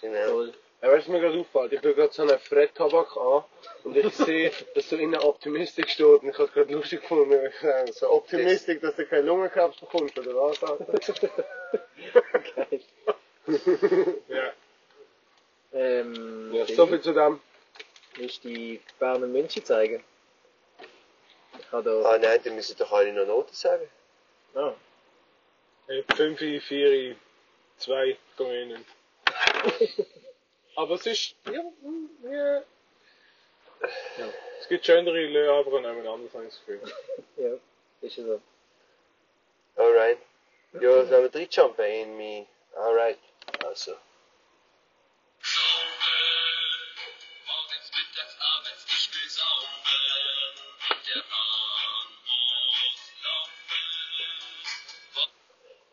[0.00, 0.26] Genau.
[0.30, 0.54] Toll.
[0.80, 3.44] Ja, weißt du, mir gerade auffällt, ich tue gerade so einen Fred-Tabak an
[3.82, 7.46] und ich sehe, dass so innen Optimistik steht und ich habe gerade lustig gefunden, wenn
[7.46, 10.62] ich sage, so Optimistik, dass du keine Lungenkrebs bekommst, oder was?
[10.62, 11.30] Alter?
[12.54, 12.80] Geil.
[14.28, 14.52] ja.
[15.72, 17.40] Ähm, Ja, so viel zu dem.
[18.14, 20.04] Willst du die Berner München zeigen?
[21.58, 22.08] Ich habe da...
[22.08, 23.88] Ah nein, dann müssen doch alle noch Noten sagen.
[24.54, 24.74] Ah,
[25.88, 27.16] Hey, 5, 4,
[27.78, 30.06] 2, komm ich nicht.
[30.78, 32.58] Aber es ist, ja, hm, ja.
[32.58, 32.62] ja.
[34.60, 36.80] Es gibt schönere Le Havre nebeneinander, habe ich das Gefühl.
[37.36, 37.54] ja,
[38.00, 38.40] ist ja so.
[39.74, 40.18] Alright.
[40.74, 42.46] Ja, sollen wir reinjumpen in me?
[42.76, 43.18] Alright.
[43.66, 43.90] Also.
[47.48, 49.74] Morgens, mittags, abends, ich will saufen.
[51.08, 53.82] Der Bahnhof laufen.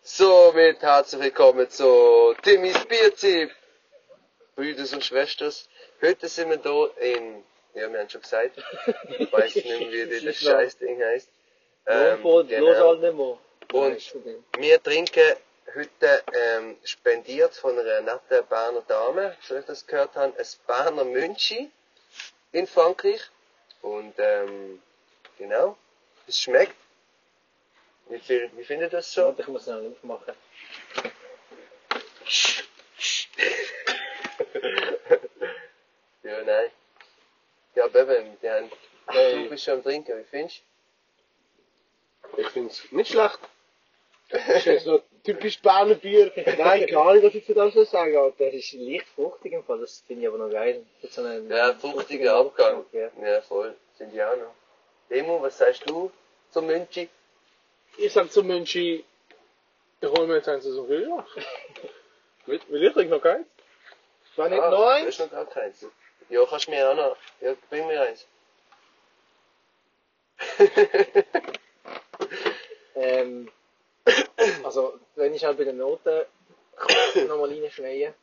[0.04, 3.52] Somit herzlich willkommen zu Timmys Bierzip.
[4.56, 5.52] Brüder und Schwestern.
[6.02, 8.58] Heute sind wir hier in, ja, wir haben schon gesagt,
[9.20, 11.30] ich weiß nicht mehr, wie das Scheißding heisst.
[11.86, 12.60] Ähm, genau.
[12.60, 13.40] los halt.
[13.74, 14.16] Und.
[14.58, 15.36] Wir trinken
[15.76, 21.04] heute ähm, spendiert von einer netten Berner Dame, so ich das gehört habe, ein Berner
[21.04, 21.70] Münchi
[22.54, 23.22] in Frankreich.
[23.82, 24.82] Und ähm,
[25.38, 25.78] genau,
[26.28, 26.76] es schmeckt.
[28.08, 29.36] Wie, viel, wie findet ihr das so?
[29.38, 30.34] Ich muss noch nicht aufmachen.
[36.24, 36.72] Ja, nein.
[37.76, 38.72] Ja, aber eben, die haben...
[39.44, 40.64] Du bist schon am Trinken, wie findest
[42.38, 43.40] Ich find's nicht schlecht.
[44.30, 46.32] Das ist jetzt so typisch Berner Bier.
[46.58, 48.46] Nein, gar nicht, was ich zu dem so sagen, Alter.
[48.46, 50.84] Das ist leicht fruchtig im Fall, das finde ich aber noch geil.
[51.04, 51.54] So du?
[51.54, 52.86] Ja, fruchtiger Abgang.
[52.92, 53.12] Ja.
[53.22, 53.76] Ja, voll.
[54.00, 54.56] Sind die auch noch.
[55.12, 56.12] Demo, was sagst du
[56.50, 57.08] zum Münchi?
[57.98, 59.06] Ich sag zum Münchi,
[60.02, 61.28] ich hol mir jetzt eins aus dem Kühlschrank.
[62.48, 63.46] Will, will ich trinken noch keins?
[64.36, 65.08] War nicht Ah, eins?
[65.08, 65.86] hast noch gar keins.
[66.30, 67.18] Ja, kannst du mir auch noch.
[67.42, 68.26] Ja, bring mir eins.
[72.98, 73.52] Ähm,
[74.64, 76.26] also, wenn ich halt bei den Noten
[77.28, 78.14] nochmal reinschneide,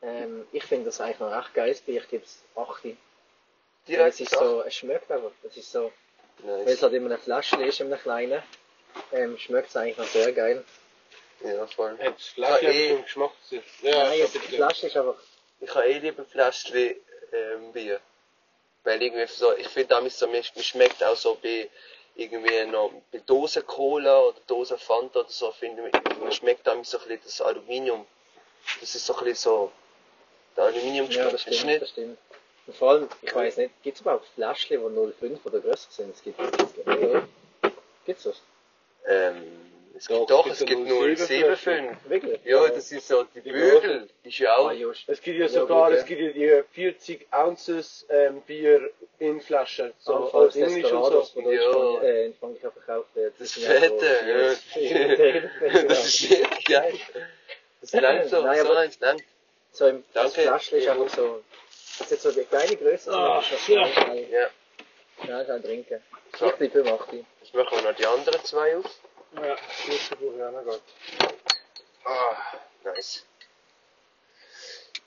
[0.00, 2.84] ähm, ich finde das eigentlich noch recht geil, ich gebe es 8.
[2.84, 2.96] Weil
[3.88, 5.92] Direkt es ist so, es schmeckt einfach, es ist so,
[6.44, 6.74] weil Nice.
[6.74, 8.42] es halt in einer Flasche ist, in einer kleinen,
[9.12, 10.64] ähm, schmeckt es eigentlich noch sehr geil.
[11.40, 11.98] Ja, voll.
[11.98, 13.02] Hat das Flasche Ah, eh.
[13.02, 15.16] Geschmack zu Ja, Nein, jetzt, die Flasche ist einfach,
[15.62, 16.96] Ich habe eh lieber Fläschchen
[17.32, 18.00] ähm, Bier.
[18.84, 21.70] Weil irgendwie so, ich finde damals so, mir, mir schmeckt auch so bei
[22.14, 26.90] irgendwie noch bei Dosen Cola oder Dosen Fanta oder so, finde ich, mir schmeckt damals
[26.90, 28.06] so ein bisschen das Aluminium.
[28.80, 29.72] Das ist so ein bisschen so,
[30.56, 31.26] der Aluminiumgeschmack.
[31.26, 32.18] ja, das stimmt, nicht, das stimmt.
[32.66, 36.14] Und vor allem, ich weiß nicht, gibt es überhaupt Flaschen, die 0,5 oder größer sind?
[36.14, 37.28] Es gibt es nicht, oder?
[38.04, 38.42] Gibt's das?
[39.06, 41.56] ähm, es Doch, gibt doch, es es gibt gibt so nur 0,75.
[41.64, 41.96] 7,5.
[42.08, 42.40] Wirklich?
[42.44, 44.74] Ja, das ist so, die Bügel, die ist ja auch, Ah.
[45.06, 45.96] Es gibt ja Ja, sogar, ja.
[45.98, 49.92] es gibt ja die 40 Ounces ähm, Bier in Flaschen.
[49.98, 51.40] So So, als als Englisch und so.
[51.40, 52.02] die Ja.
[52.02, 53.34] äh, in Frankreich auch verkauft werden.
[53.38, 55.82] das so- Fette, ja.
[55.88, 56.38] Das ist ja.
[56.38, 56.94] wirklich geil.
[57.80, 59.22] Das langt so, Nein, so aber- eins langt.
[59.72, 60.48] So im das Danke.
[60.50, 61.42] Fläschchen ist einfach so.
[61.98, 63.86] Das ist jetzt so eine kleine Größe, Ah, das ist ja.
[65.28, 65.44] Ja.
[65.44, 66.00] kann trinken.
[66.38, 66.46] So.
[66.46, 67.12] Ich bleibe beim 8.
[67.42, 68.84] Jetzt machen wir noch die anderen zwei auf.
[69.34, 70.80] Ja, brauche ich auch noch gerade.
[72.04, 72.36] Ah,
[72.84, 73.24] nice.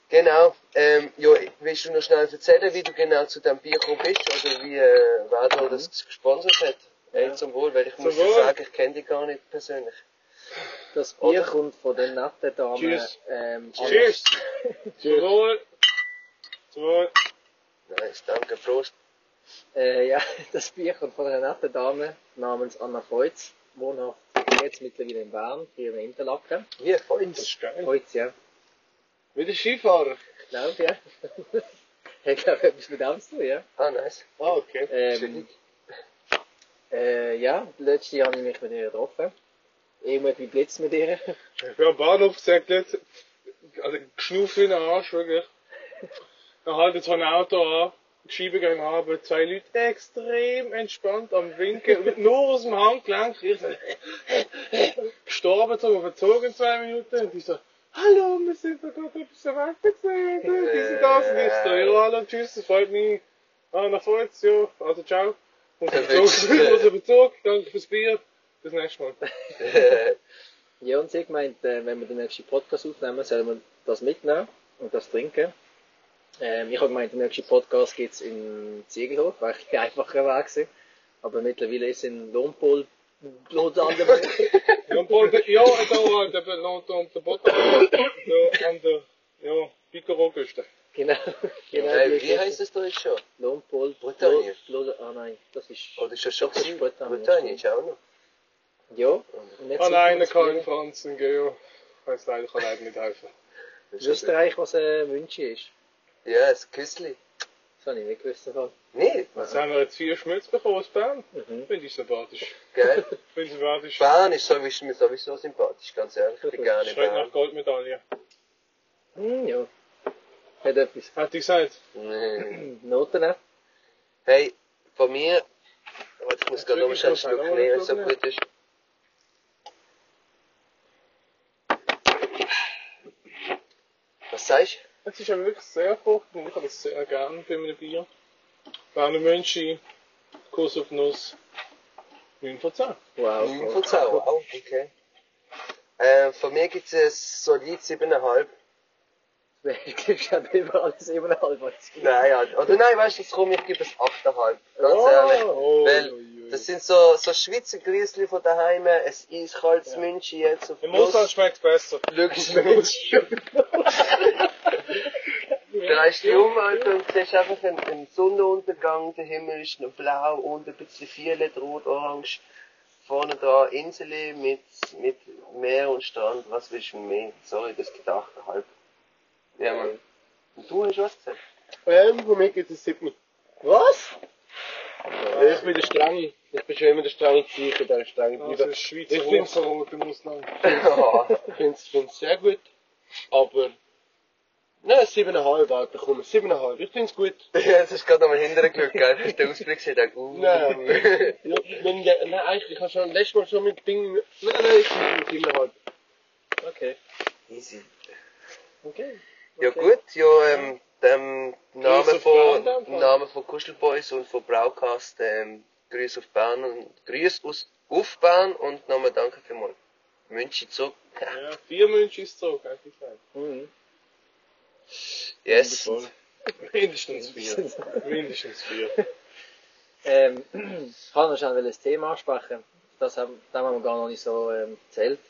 [0.08, 4.00] Genau, ähm, ja, willst du noch schnell erzählen, wie du genau zu dem Bier gekommen
[4.04, 6.76] bist, oder wie, äh, wer da das gesponsert hat?
[7.12, 8.34] Hey, zum Wohl, weil ich muss dir Wohl.
[8.34, 9.94] sagen, ich kenne dich gar nicht persönlich.
[10.94, 11.42] Das Bier Oder?
[11.44, 12.76] kommt von den netten Damen.
[12.76, 13.18] Tschüss.
[13.28, 14.22] Ähm, Cheers!
[14.98, 15.60] Zum Wohl!
[16.70, 17.10] Zum Wohl!
[17.88, 18.92] Nice, danke, Prost.
[19.74, 20.20] Äh, ja,
[20.52, 24.18] das Bier kommt von einer netten Dame namens Anna Feutz, wohnhaft
[24.62, 26.66] jetzt mittlerweile in Bern, hier in Interlaken.
[26.80, 27.38] Wie, Das Freund.
[27.38, 27.84] ist geil.
[27.84, 28.32] Feutz, ja.
[29.34, 30.16] Wie der Skifahrer.
[30.42, 31.62] Ich glaube, ja.
[32.32, 33.62] ich glaube, etwas mit dem zu tun, ja.
[33.76, 34.24] Ah, nice.
[34.38, 34.88] Ah, okay.
[34.90, 35.46] Ähm,
[36.92, 39.32] äh, ja, letztes Jahr habe ich mich mit ihr getroffen.
[40.02, 41.18] Irgendwann wie Blitz mit ihr.
[41.56, 42.98] Ich bin am Bahnhof gesegelt,
[43.82, 45.44] also geschnauft wie ein Arsch, wirklich.
[46.64, 47.92] Dann haltet so ein Auto an,
[48.26, 53.36] die gehen runter, zwei Leute extrem entspannt am Winken, nur aus dem Handgelenk.
[53.42, 53.68] Ich so,
[55.24, 57.58] gestorben, so verzogen zwei Minuten, und die so,
[57.92, 62.24] hallo, wir sind da gerade etwas weiter gesehen, diese das, und ich so, ja, hallo,
[62.24, 63.20] tschüss, das freut mich.
[63.72, 65.34] Ah, nach vorne, ja, also ciao.
[65.80, 66.68] Und Bezug, wirklich.
[66.70, 68.18] also Bezug, danke fürs Bier,
[68.62, 69.14] bis nächstes Mal.
[70.80, 74.02] Ja, und sie hat gemeint, äh, wenn wir den nächsten Podcast aufnehmen, sollen wir das
[74.02, 74.46] mitnehmen
[74.78, 75.52] und das trinken.
[76.40, 80.68] Ähm, ich habe gemeint, der nächste Podcast gibt's in Ziegelhof, weil ich einfacher Weg gewesen.
[81.22, 82.86] Aber mittlerweile ist es in Lompol,
[83.48, 84.06] Blut an der
[85.46, 89.02] Ja, da noch da um den Boden, da an der,
[89.42, 90.64] ja, Piccolo-Küste.
[90.92, 91.14] Genau,
[91.70, 91.88] genau.
[91.88, 93.16] Äh, wie heisst das da jetzt schon?
[93.38, 94.54] Lompol, Bretagne?
[94.98, 96.50] Ah nein, das ist, Oder ist das schon?
[96.78, 97.96] Bretagne, Bretagne ist auch noch.
[98.96, 99.08] ja.
[99.08, 101.48] Und jetzt Ah nein, der kann in in Franzen gehen, ja.
[101.48, 103.28] Ich weiss leider, ich kann leider nicht helfen.
[103.90, 105.70] Das ist Österreich, was ein Wünsche ist.
[106.26, 107.16] Ja, das Küssli.
[107.78, 108.72] Das habe ich nicht gewusst davon.
[108.94, 111.22] Nee, Jetzt haben wir jetzt vier Schmutz bekommen aus Bern.
[111.32, 111.66] Mhm.
[111.68, 112.52] Finde ich sympathisch.
[112.74, 113.04] gell?
[113.34, 113.98] Finde ich sympathisch.
[113.98, 116.42] Bern ist sowieso, mir sowieso sympathisch, ganz ehrlich.
[116.42, 117.30] Ich bin gerne Schreit nach.
[117.30, 118.00] Goldmedaille.
[119.14, 119.66] Hm, ja.
[120.64, 121.12] Hat etwas.
[121.14, 121.80] Hätte ich gesagt.
[121.94, 122.76] Nee.
[122.82, 123.36] Noten ne?
[124.24, 124.52] Hey,
[124.96, 125.44] von mir,
[126.18, 128.40] warte, ich muss gerade noch einen Schluck nehmen, ich wenn es so gut ist.
[134.32, 137.54] Was sagst Es ist ja wirklich sehr fruchtig und ich habe das sehr gerne bei
[137.54, 138.04] einem Bier.
[138.92, 139.78] Berner Mönchi,
[140.50, 141.36] Kuss auf Nuss,
[142.40, 142.86] 9 von 10.
[143.16, 143.46] Wow.
[143.46, 143.54] du?
[143.54, 144.90] 9 von 10, wow, okay.
[145.98, 148.46] Äh, von mir gibt es solid 7,5.
[149.62, 151.72] Du gibst ja überall 7,5.
[152.02, 154.56] Nein, ja, oder nein, weißt du, jetzt komm, ich gebe es 8,5.
[154.78, 155.44] Ganz Oh, ehrlich.
[155.44, 156.35] oh, Weil, ui, ui.
[156.50, 160.94] Das sind so, so Schweizer Grüßli von daheim, es ist kaltes München jetzt auf Im
[160.94, 161.98] Ausland schmeckt besser.
[162.06, 163.26] Glücksmünchen.
[165.72, 170.36] Drehst dich um, Alter, und siehst einfach einen, einen Sonnenuntergang, der Himmel ist noch blau
[170.36, 172.40] und ein bisschen violet, rot, orange.
[173.06, 174.60] vorne dran Insel mit,
[174.98, 175.16] mit
[175.54, 176.44] Meer und Strand.
[176.50, 177.32] Was willst du mehr?
[177.44, 178.64] Sorry, das gedacht halb.
[179.58, 179.98] Ja, Mann.
[180.56, 181.38] Und du hast was gesagt?
[181.86, 183.12] Ähm, für mich gibt es 7.
[183.62, 184.16] Was?
[185.04, 186.32] Ja, ich bin der Strenge.
[186.52, 188.70] Ich bin schon immer der strenge Zeichen, der strenge Also bleiben.
[188.72, 190.46] ist Schweizer Hochverrot im Ausland.
[190.62, 191.28] Ja.
[191.48, 192.60] Ich finde es find's sehr gut.
[193.30, 193.70] Aber.
[194.82, 196.78] Nein, 7,5, Alter, komm, 7,5.
[196.78, 197.34] Ich finde es gut.
[197.54, 199.18] Ja, das ist gerade nochmal hinterher geschaut, gell?
[199.18, 199.96] Hast du den Ausblick gesehen?
[199.96, 200.38] Dachte, uh.
[200.38, 200.86] Nein,
[201.42, 204.14] ja, wenn der, nein, eigentlich, ich habe schon letztes Mal schon mit Ding.
[204.14, 205.70] Nein, nein, ich finde es 7,5.
[206.68, 206.96] Okay.
[207.50, 207.82] Easy.
[208.84, 209.18] Okay.
[209.60, 212.98] Ja gut, ja, ähm, dem Namen von, dann.
[212.98, 215.64] Namen von Kuschelboys und von Braucast, ähm,
[215.96, 219.74] Grüß auf Bern und Grüß aus, auf Bern und nochmal danke vielmals.
[220.28, 220.94] München zurück.
[221.20, 223.18] Ja, vier München ist zurück, hätte ich gesagt.
[223.34, 223.68] Mhm.
[225.44, 225.86] Yes.
[225.86, 226.10] Wundervoll.
[226.72, 227.72] Mindestens vier.
[228.04, 228.90] Mindestens vier.
[230.04, 232.62] Ähm, ich kann noch schnell ein Thema ansprechen.
[232.98, 235.20] Das haben, das haben wir gar noch nicht so ähm, erzählt.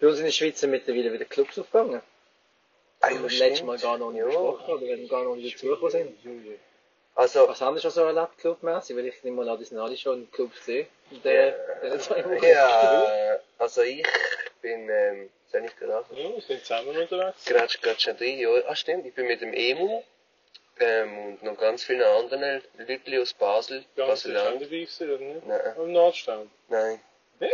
[0.00, 2.02] Bei uns in der Schweiz sind mittlerweile wieder Clubs aufgegangen.
[3.00, 4.26] Ah, ja, wir letztes Mal gar noch nicht Ja.
[4.26, 6.58] besprochen oder wenn wir gar noch nicht dazugekommen sind.
[7.18, 8.96] Also, Was haben Sie schon so erlebt, clubmäßig?
[8.96, 10.86] Weil ich nehme mal an, die sind alle schon in Clubs gesehen.
[11.10, 11.50] In der,
[11.82, 12.44] der zwei Wochen.
[12.44, 14.04] ja, also ich
[14.62, 16.06] bin, ähm, soll ich gerade?
[16.14, 17.44] Ja, wir sind zusammen unterwegs.
[17.44, 18.64] Gratsch, Gratsch, drei Jahre.
[18.68, 20.04] Ah, stimmt, ich bin mit dem Emu,
[20.78, 24.46] ähm, und noch ganz vielen anderen Leuten aus Basel, Ganz sicher Basel-Land.
[24.54, 25.46] dabei gewesen, oder nicht?
[25.46, 26.50] Nein, Am Nordstern.
[26.68, 27.00] nein.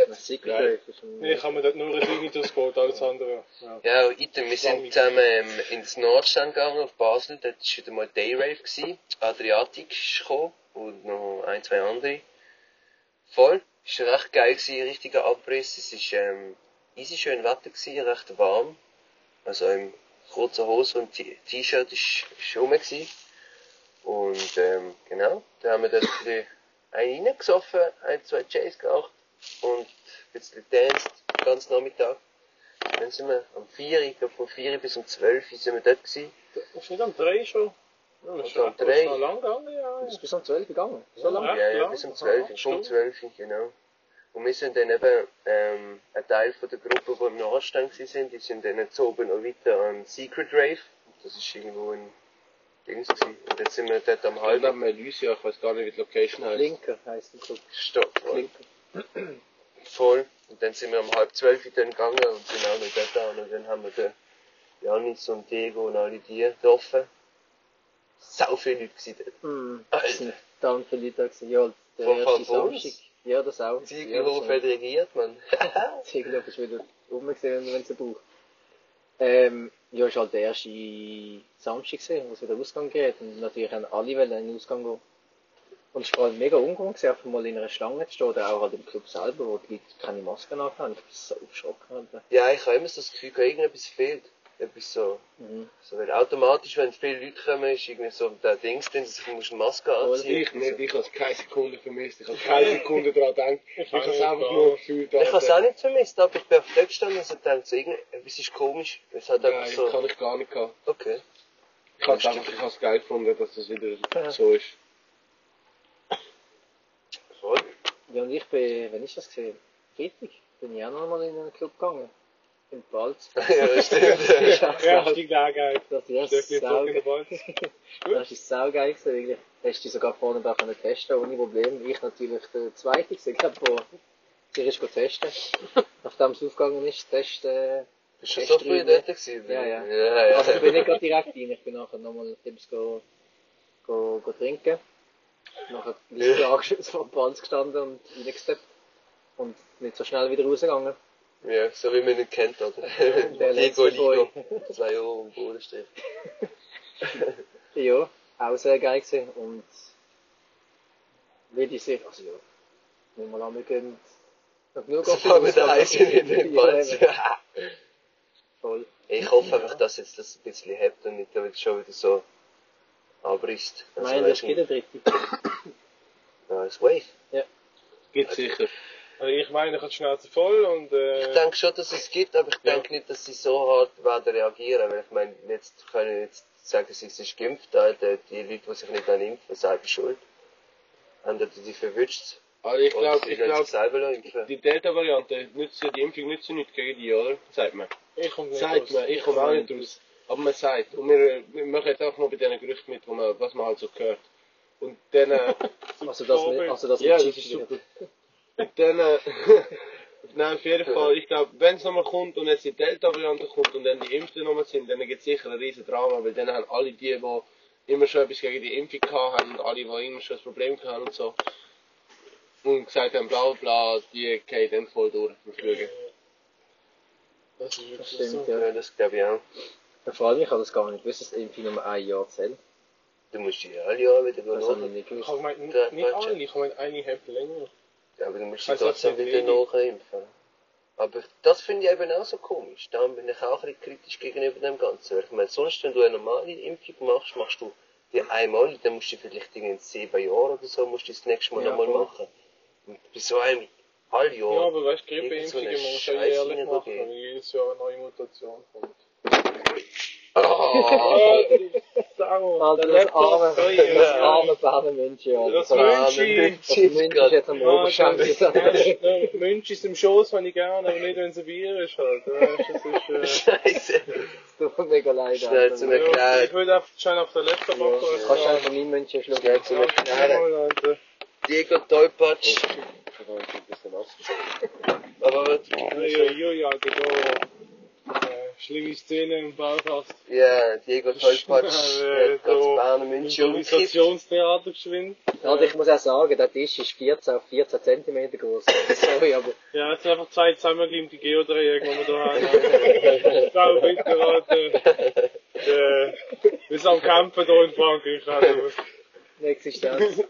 [0.07, 3.01] Das Secret Rave ist ein- Nee, ich habe mir dort nur ein Dignitas geholt, alles
[3.01, 3.43] andere.
[3.61, 3.79] Ja.
[3.83, 7.37] Ja, und item, wir sind zusammen ähm, ins Nordstand gegangen, auf Basel.
[7.41, 8.55] Dort war wieder mal Dayrave.
[8.55, 8.97] gewesen.
[9.19, 12.21] Adriatic ist gekommen und noch ein, zwei andere.
[13.31, 13.61] Voll.
[13.85, 15.77] Es war recht geil, gewesen, richtiger Abriss.
[15.77, 16.55] Es war ähm,
[16.95, 18.77] easy schön Wetter, gewesen, recht warm.
[19.45, 19.93] Also in
[20.31, 22.71] kurzer Hose und T-Shirt ist ist rum.
[22.71, 23.07] Gewesen.
[24.03, 26.47] Und ähm, genau, da haben wir dort ein bisschen
[26.91, 29.11] einen reingesoffen, ein, zwei Jays geraucht
[29.61, 29.87] und ein
[30.33, 32.17] bisschen danced, den ganzen Nachmittag.
[32.99, 36.03] Dann sind wir am 4, ich glaube von 4 bis um 12 sind wir dort
[36.03, 36.31] gewesen.
[36.73, 37.73] Ist nicht am 3 schon?
[38.25, 39.03] Ja, das ist am schon, drei.
[39.03, 39.99] schon lang gegangen, ja.
[40.07, 41.05] ist bis um 12 gegangen.
[41.15, 41.47] So lange?
[41.47, 41.91] Ja, Ja, ja, klar.
[41.91, 42.85] bis um Aha, 12, um stimmt.
[42.85, 43.71] 12, genau.
[44.33, 48.11] Und wir sind dann eben, ähm, ein Teil von der Gruppe, die im Nordstand gewesen
[48.11, 50.79] sind, die sind dann jetzt oben noch weiter an Secret Rave.
[51.23, 52.09] Das ist irgendwo in
[52.87, 53.37] Dings gewesen.
[53.49, 55.91] Und jetzt sind wir dort am Halb halben neben Elysia, ich weiß gar nicht, wie
[55.91, 56.59] die Location heißt.
[56.59, 57.59] Linker heisst der Club.
[57.71, 58.21] Stopp.
[58.33, 58.63] Linker.
[59.83, 60.25] Voll.
[60.47, 63.39] Und dann sind wir um halb zwölf dann gegangen und sind auch noch dort an.
[63.39, 64.11] Und dann haben wir den
[64.81, 67.03] Janis und Diego und alle die getroffen.
[68.19, 69.43] Sau viele Leute gewesen dort.
[69.43, 69.85] Mhm.
[69.89, 70.33] Alter.
[70.61, 71.49] Dann viele Leute gewesen.
[71.49, 72.43] Ja, der Von- erste?
[72.45, 72.91] Samstag.
[73.23, 73.83] Ja, das auch.
[73.83, 75.35] Ziegelhof ja, hat regiert, man.
[76.03, 76.79] Ziegelhof ist wieder
[77.09, 78.21] rumgesehen, wenn es braucht.
[79.17, 80.69] Ähm, ja, ist halt der erste
[81.57, 83.19] Samstag wo es wieder Ausgang geht.
[83.21, 84.99] Und natürlich haben alle den Ausgang gehen.
[85.95, 88.27] Und es war vor allem mega ungewohnt, gewesen, einfach mal in einer Schlange zu stehen,
[88.27, 90.91] oder auch halt im Club selber, wo die Leute keine Masken anhaben.
[90.91, 91.95] Ich bin so erschrocken.
[91.95, 92.21] Alter.
[92.29, 94.23] Ja, ich habe immer so das Gefühl, gehabt, irgendetwas fehlt.
[94.59, 95.21] Etwas so.
[95.37, 95.69] Mhm.
[95.81, 99.51] So, weil automatisch, wenn viele Leute kommen, ist irgendwie so der Dings drin, dass musst
[99.51, 100.41] eine Maske anziehen.
[100.41, 102.19] Ich nicht, ich habe es keine Sekunde vermisst.
[102.19, 103.59] Ich habe keine Sekunde daran gedacht.
[103.77, 105.13] Ich habe es einfach nur gefühlt.
[105.13, 107.67] Ich habe es auch nicht vermisst, aber ich bin auf dort gestanden und so gedacht,
[107.67, 109.01] so, irgendetwas ist komisch.
[109.11, 110.73] Es hat einfach Nein, so, kann ich gar nicht gehabt.
[110.85, 111.21] okay.
[111.99, 114.65] Ich habe es einfach, ich habe es geil gefunden, dass es wieder so ist.
[117.45, 117.59] Voll.
[118.13, 119.55] Ja, und ich bin, wann ist das gesehen?
[119.95, 120.29] Freitag
[120.61, 122.09] bin ich auch noch mal in einen Club gegangen.
[122.71, 123.29] In Balz.
[123.35, 124.83] ja, das stimmt.
[124.83, 125.81] Ja, richtig da geil.
[125.89, 127.27] Das ist Stöckli sau zurück in den Wald.
[128.05, 129.37] Das ist saugeil gewesen, wirklich.
[129.63, 131.87] Hast du sogar vorne da können testen, ohne Problem.
[131.89, 133.77] Ich natürlich der Zweite gewesen, ich glaube, wo
[134.53, 135.29] sie ist testen.
[136.03, 137.85] Nachdem es aufgegangen ist, testen.
[138.21, 139.45] Bist du so früh dort gewesen?
[139.47, 139.85] Ja, ja.
[139.85, 140.37] ja, ja.
[140.37, 143.01] Also ich bin nicht gerade direkt rein, ich bin nachher nochmal etwas go,
[143.85, 144.79] go, go trinken.
[145.69, 148.61] Nachher ich angeschützt vor dem Balz gestanden und reingesteppt.
[149.37, 150.95] Und nicht so schnell wieder rausgegangen.
[151.43, 152.81] ja, so wie man ihn kennt, oder?
[152.99, 153.91] Der Boy.
[153.91, 154.29] Ligo.
[154.71, 155.85] Zwei Jahre am Bodenstrich.
[157.75, 159.29] Ja, auch sehr geil gewesen.
[159.35, 159.63] Und
[161.51, 162.31] wie die sich, also ja,
[163.17, 163.99] nehmen wir an, wir gehen
[164.73, 166.95] noch genug So fangen wir daheim sind in den Balz.
[168.61, 168.85] Voll.
[169.07, 172.23] Ich hoffe einfach, dass jetzt das ein bisschen hebt und nicht damit schon wieder so
[173.25, 173.85] abrisst.
[173.95, 174.85] Also, Nein, das geht der dritte.
[176.49, 177.01] Ja, das Wave.
[178.13, 178.67] Gibt sicher.
[179.17, 182.09] Also ich meine, ich habe die Schnauze voll und Ich äh, denke schon, dass es
[182.11, 182.73] gibt, aber ich Ja.
[182.73, 184.91] denke nicht, dass sie so hart werden reagieren.
[184.91, 188.17] Weil ich meine, jetzt können jetzt sagen, sie sind geimpft, Alter.
[188.29, 190.17] Die Leute, die sich nicht an impfen, selber schuld.
[191.23, 192.37] Haben die die verwünscht.
[192.61, 194.47] Also ich glaube, sie ich glaube, sich selber impfen.
[194.47, 197.37] die Delta-Variante nützt ja, die Impfung nützt ja nicht gegen die, oder?
[197.51, 197.87] Sagt man.
[198.15, 198.89] ich komme nicht Sagt raus.
[198.91, 199.99] man, ich komme auch nicht raus.
[200.27, 200.95] Aber man sagt.
[200.95, 203.67] Und wir, wir machen jetzt auch noch bei diesen Gerüchten mit, wo man, was man
[203.67, 204.19] halt so hört.
[204.79, 205.53] Und dann, äh,
[206.05, 207.77] Also das, mit, also das ja, mit das ist super.
[208.75, 209.17] dann, äh,
[210.35, 213.73] nein, auf jeden Fall, ich glaube, wenn es nochmal kommt und jetzt die Delta-Variante kommt
[213.73, 216.49] und dann die Impften nochmal sind, dann gibt es sicher ein riesen Drama, weil dann
[216.49, 217.41] haben alle die, die
[217.93, 221.03] immer schon etwas gegen die Impfung haben und alle, die immer schon ein Problem hatten
[221.03, 221.33] und so,
[222.63, 225.89] und gesagt haben, bla bla die gehen dann voll durch mit Flügen.
[227.59, 228.51] Das ist Das wirklich stimmt, so.
[228.51, 229.39] Ja, das glaube ich auch.
[230.11, 232.57] Vor allem, ich habe das gar nicht gewusst, dass Impfung nur ein Jahr zählt.
[233.31, 235.27] Du musst die alle Jahre wieder Das habe ich nicht Ich gewusst.
[235.27, 237.67] habe gemeint, Der nicht alle, ich gemeint, eine hat länger.
[238.17, 240.23] Ja, aber du musst die Also, trotzdem wieder nachimpfen.
[240.97, 242.87] Aber das finde ich eben auch so komisch.
[242.91, 245.17] Da bin ich auch ein bisschen kritisch gegenüber dem Ganzen.
[245.17, 247.73] Weil Ich meine, sonst, wenn du eine normale Impfung machst, machst du
[248.13, 251.53] die einmal, dann musst du vielleicht in sieben Jahren oder so, musst du das nächste
[251.55, 252.27] Mal Ja, nochmal machen.
[252.87, 253.67] Und bei so einem,
[254.11, 257.11] alle Ja, aber weißt du, so Grippeimpfungen eine muss man schon Scheiße jährlich machen, weil
[257.11, 258.95] jedes Jahr eine neue Mutation kommt.
[260.37, 260.41] Oh,
[262.61, 265.49] Also der das Laptop, arme, das arme Bernenmünchen, ja.
[265.49, 265.77] Das Das
[266.17, 266.89] Münchi.
[266.89, 268.35] Münchi ist jetzt am Ja, Oberschenkel.
[268.39, 272.23] das- Münchis im Schoß habe ich gerne, aber nicht, wenn es ein Bier ist halt.
[272.27, 273.27] Das ist, äh,
[273.61, 273.93] Scheiße.
[273.95, 274.01] Es
[274.57, 275.37] tut mir mega leid.
[275.37, 276.17] Schnell zum Erklären.
[276.17, 277.99] ja, ich würde auf, schon auf den Laptop Ja, machen.
[278.27, 279.41] Kannst du einfach meinen München schlucken?
[279.41, 280.53] Schnell zum Erklären.
[280.53, 280.97] Alter.
[281.47, 282.57] Diego Tollpatsch.
[285.21, 285.59] Aber was?
[285.95, 287.05] Uiuiui, Alter, da.
[288.07, 290.13] Äh, schlimme Szene im Baukast.
[290.29, 291.73] Ja, Diego Tollpatsch.
[292.05, 293.71] Äh, hat ganz so Bern München umgekippt.
[293.71, 295.17] Improvisationstheater geschwind.
[295.43, 298.65] Also ich muss auch sagen, der Tisch ist 14 auf 14 cm groß.
[298.95, 303.51] Sorry, aber Ja, es sind einfach zwei zusammengeklimmte Geodreieck, die wir da haben.
[303.53, 304.55] Sau Alter.
[305.55, 306.13] Äh,
[306.69, 308.71] wir sind am Campen hier in Frankreich, also.
[309.41, 310.25] eine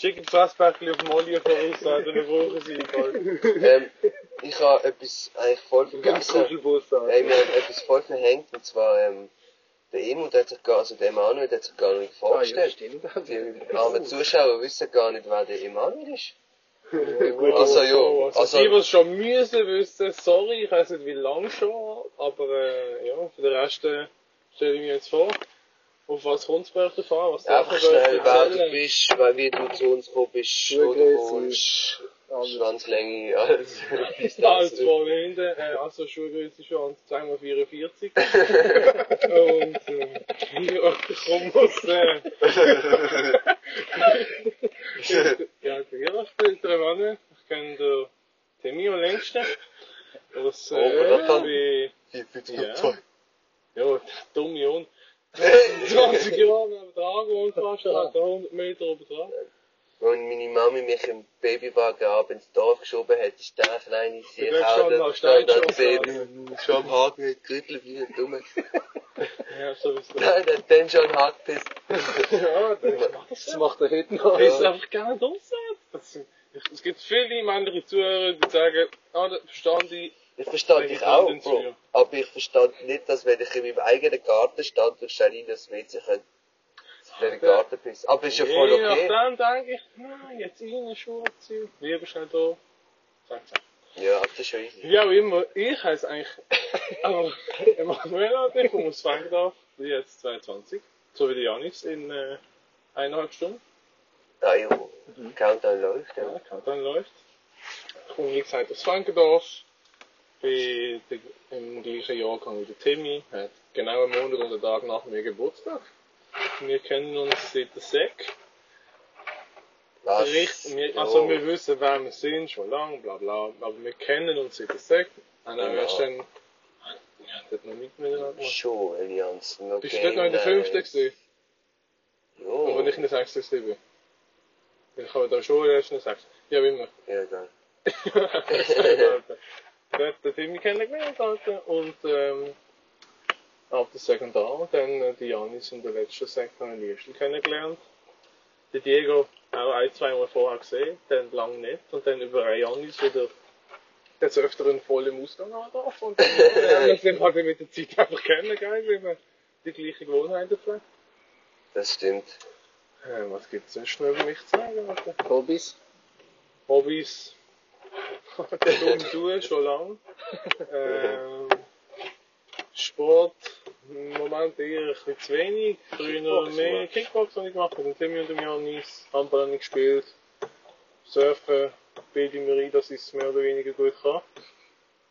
[0.00, 3.14] Schick ein Fresspäckchen auf Molly voraus, Alter, dann brauchen sie ihn bald.
[3.62, 3.90] ähm,
[4.42, 6.46] ich habe etwas eigentlich voll vergessen.
[7.06, 9.28] Hey, haben etwas voll verhängt, und zwar, ähm,
[9.92, 12.26] der Emu, der hat sich gar, also der Emanuel, der hat sich gar nicht Ah,
[12.26, 12.72] ja, vorgestellt.
[12.72, 13.04] stimmt.
[13.28, 16.34] Die armen Zuschauer wissen gar nicht, wer der Emanuel ist.
[16.90, 20.90] Gut, Also, ja, oh, also, also- die, die es schon müssen wissen, sorry, ich weiß
[20.90, 24.06] nicht wie lange schon, aber äh, ja, für den Rest äh,
[24.56, 25.28] stelle ich mir jetzt vor.
[26.06, 27.32] Auf was kommt es bei euch davon?
[27.34, 30.92] Was darf Einfach schnell, wer du bist, weil wie du zu uns gekommen bist, wo
[30.92, 32.02] du Schuhgröße.
[32.56, 33.80] Schwanzlänge, alles.
[34.42, 38.10] Alles vorne hinten, äh, also Schuhgröße schon 2x44.
[39.24, 42.20] Und äh, ja, ich komme aus, äh,
[45.62, 47.18] ja, ja, spielt der Mann.
[47.32, 48.06] Ich kenne den
[48.62, 49.44] Timmy am längsten.
[50.36, 51.44] Aus, Oh, äh, Bratan.
[51.44, 51.90] wie,
[52.48, 52.74] Ja.
[52.74, 52.94] ja,
[53.76, 54.00] der
[54.34, 54.88] dumme Hund.
[55.34, 59.32] 20 Jahre neben dran gewohnt fast, hat er 100 Meter oben dran.
[60.00, 64.50] Wenn meine Mami mich im Babywagen abends ins Dorf geschoben hat, ist der kleine Der
[64.50, 68.40] dort stand noch stand da Steinschutz Baby, schon am Haken mit Gürtel wie ein Dummer.
[69.60, 70.20] Ja, so ist das.
[70.20, 71.70] Nein, der hat dann schon Haken gepisst.
[72.32, 74.40] Ja, das Das macht er heute noch.
[74.40, 75.54] Ich ist einfach gerne draussen.
[75.92, 76.18] Das,
[76.72, 80.12] es gibt viele männliche Zuhörer, die sagen, ah, das verstand ich.
[80.36, 81.76] Ich verstehe dich ich auch, dann Bro.
[81.92, 85.46] Aber ich verstehe nicht, dass wenn ich in meinem eigenen Garten stand und stelle in
[85.46, 86.24] das WC könnte,
[87.20, 88.08] in den Garten pissen.
[88.08, 89.06] Aber ist ja voll okay.
[89.08, 92.56] nachdem denke ich, nein, jetzt rein, Schuhe ziehen, lieber schnell da.
[93.28, 93.62] Zack, zack.
[93.96, 94.82] Ja, das ist schon easy.
[94.82, 96.28] Wie auch immer, ich heiße eigentlich,
[97.04, 97.32] aber
[97.76, 102.38] Emanuela, ich komme aus Frankdorf, bin jetzt 22, so wie der Janis in äh,
[102.94, 103.60] eineinhalb Stunden.
[104.40, 104.90] Ah, jo.
[105.36, 106.38] Countdown läuft, Ja, ja.
[106.40, 107.12] Countdown läuft.
[108.08, 109.44] Ich komme wie gesagt aus Frankendorf,
[110.44, 114.82] bin de- im gleichen Jahrgang wie der Timmy, hat genau einen Monat und einen Tag
[114.84, 115.80] nach mir Geburtstag.
[116.60, 118.12] Wir kennen uns seit der Sek.
[120.04, 120.28] Was?
[120.76, 124.56] Wir, also wir wissen, wer wir sind, schon lange, bla bla, aber wir kennen uns
[124.56, 125.08] seit der Sek.
[125.44, 125.82] Und dann Ja.
[125.82, 126.24] erst dann, ja,
[127.50, 128.52] das noch nicht miteinander gemacht.
[128.52, 129.80] Schon, Allianzen, okay.
[129.80, 131.12] Bist du dort noch in der fünften gewesen?
[132.38, 132.68] Jo.
[132.72, 133.76] Aber nicht in der sechsten gewesen?
[134.96, 136.28] Ich habe da schon erst in der sechsten.
[136.50, 136.88] Ja, wie immer.
[137.06, 137.48] Ja, egal.
[139.98, 142.52] Den Timmy kennengelernt, Alter, und ähm,
[143.70, 147.78] ab der Sekundar dann äh, die Janis in der letzten Sekundar in Liestel kennengelernt.
[148.72, 152.58] Der Diego auch ein, zwei Mal vorher gesehen, dann lang nicht, und dann über ein
[152.58, 153.28] Janis wieder
[154.20, 157.98] des Öfteren voll im Ausgang angetroffen und dann haben wir uns halt mit der Zeit
[157.98, 159.16] einfach kennengelernt, weil wir
[159.64, 160.80] die gleiche Gewohnheiten pflegen.
[161.74, 162.24] Das stimmt.
[163.04, 164.88] Äh, was gibt es sonst noch über mich zu sagen?
[164.88, 165.14] Alter?
[165.28, 165.76] Hobbys?
[166.68, 167.34] Hobbys.
[168.36, 169.98] Dumm tun, schon lang.
[170.72, 171.48] Ähm,
[172.72, 173.34] Sport,
[173.88, 175.78] im Moment eher ein bisschen zu wenig.
[175.90, 176.86] Früher Kickboxen, mehr ja.
[176.86, 179.06] Kickboxen habe ich gemacht, mit dem Timmy und dem Janis.
[179.12, 180.06] Handball habe ich gespielt.
[181.04, 181.70] Surfen
[182.12, 184.20] bilde ich mir ein, dass ich es mehr oder weniger gut kann.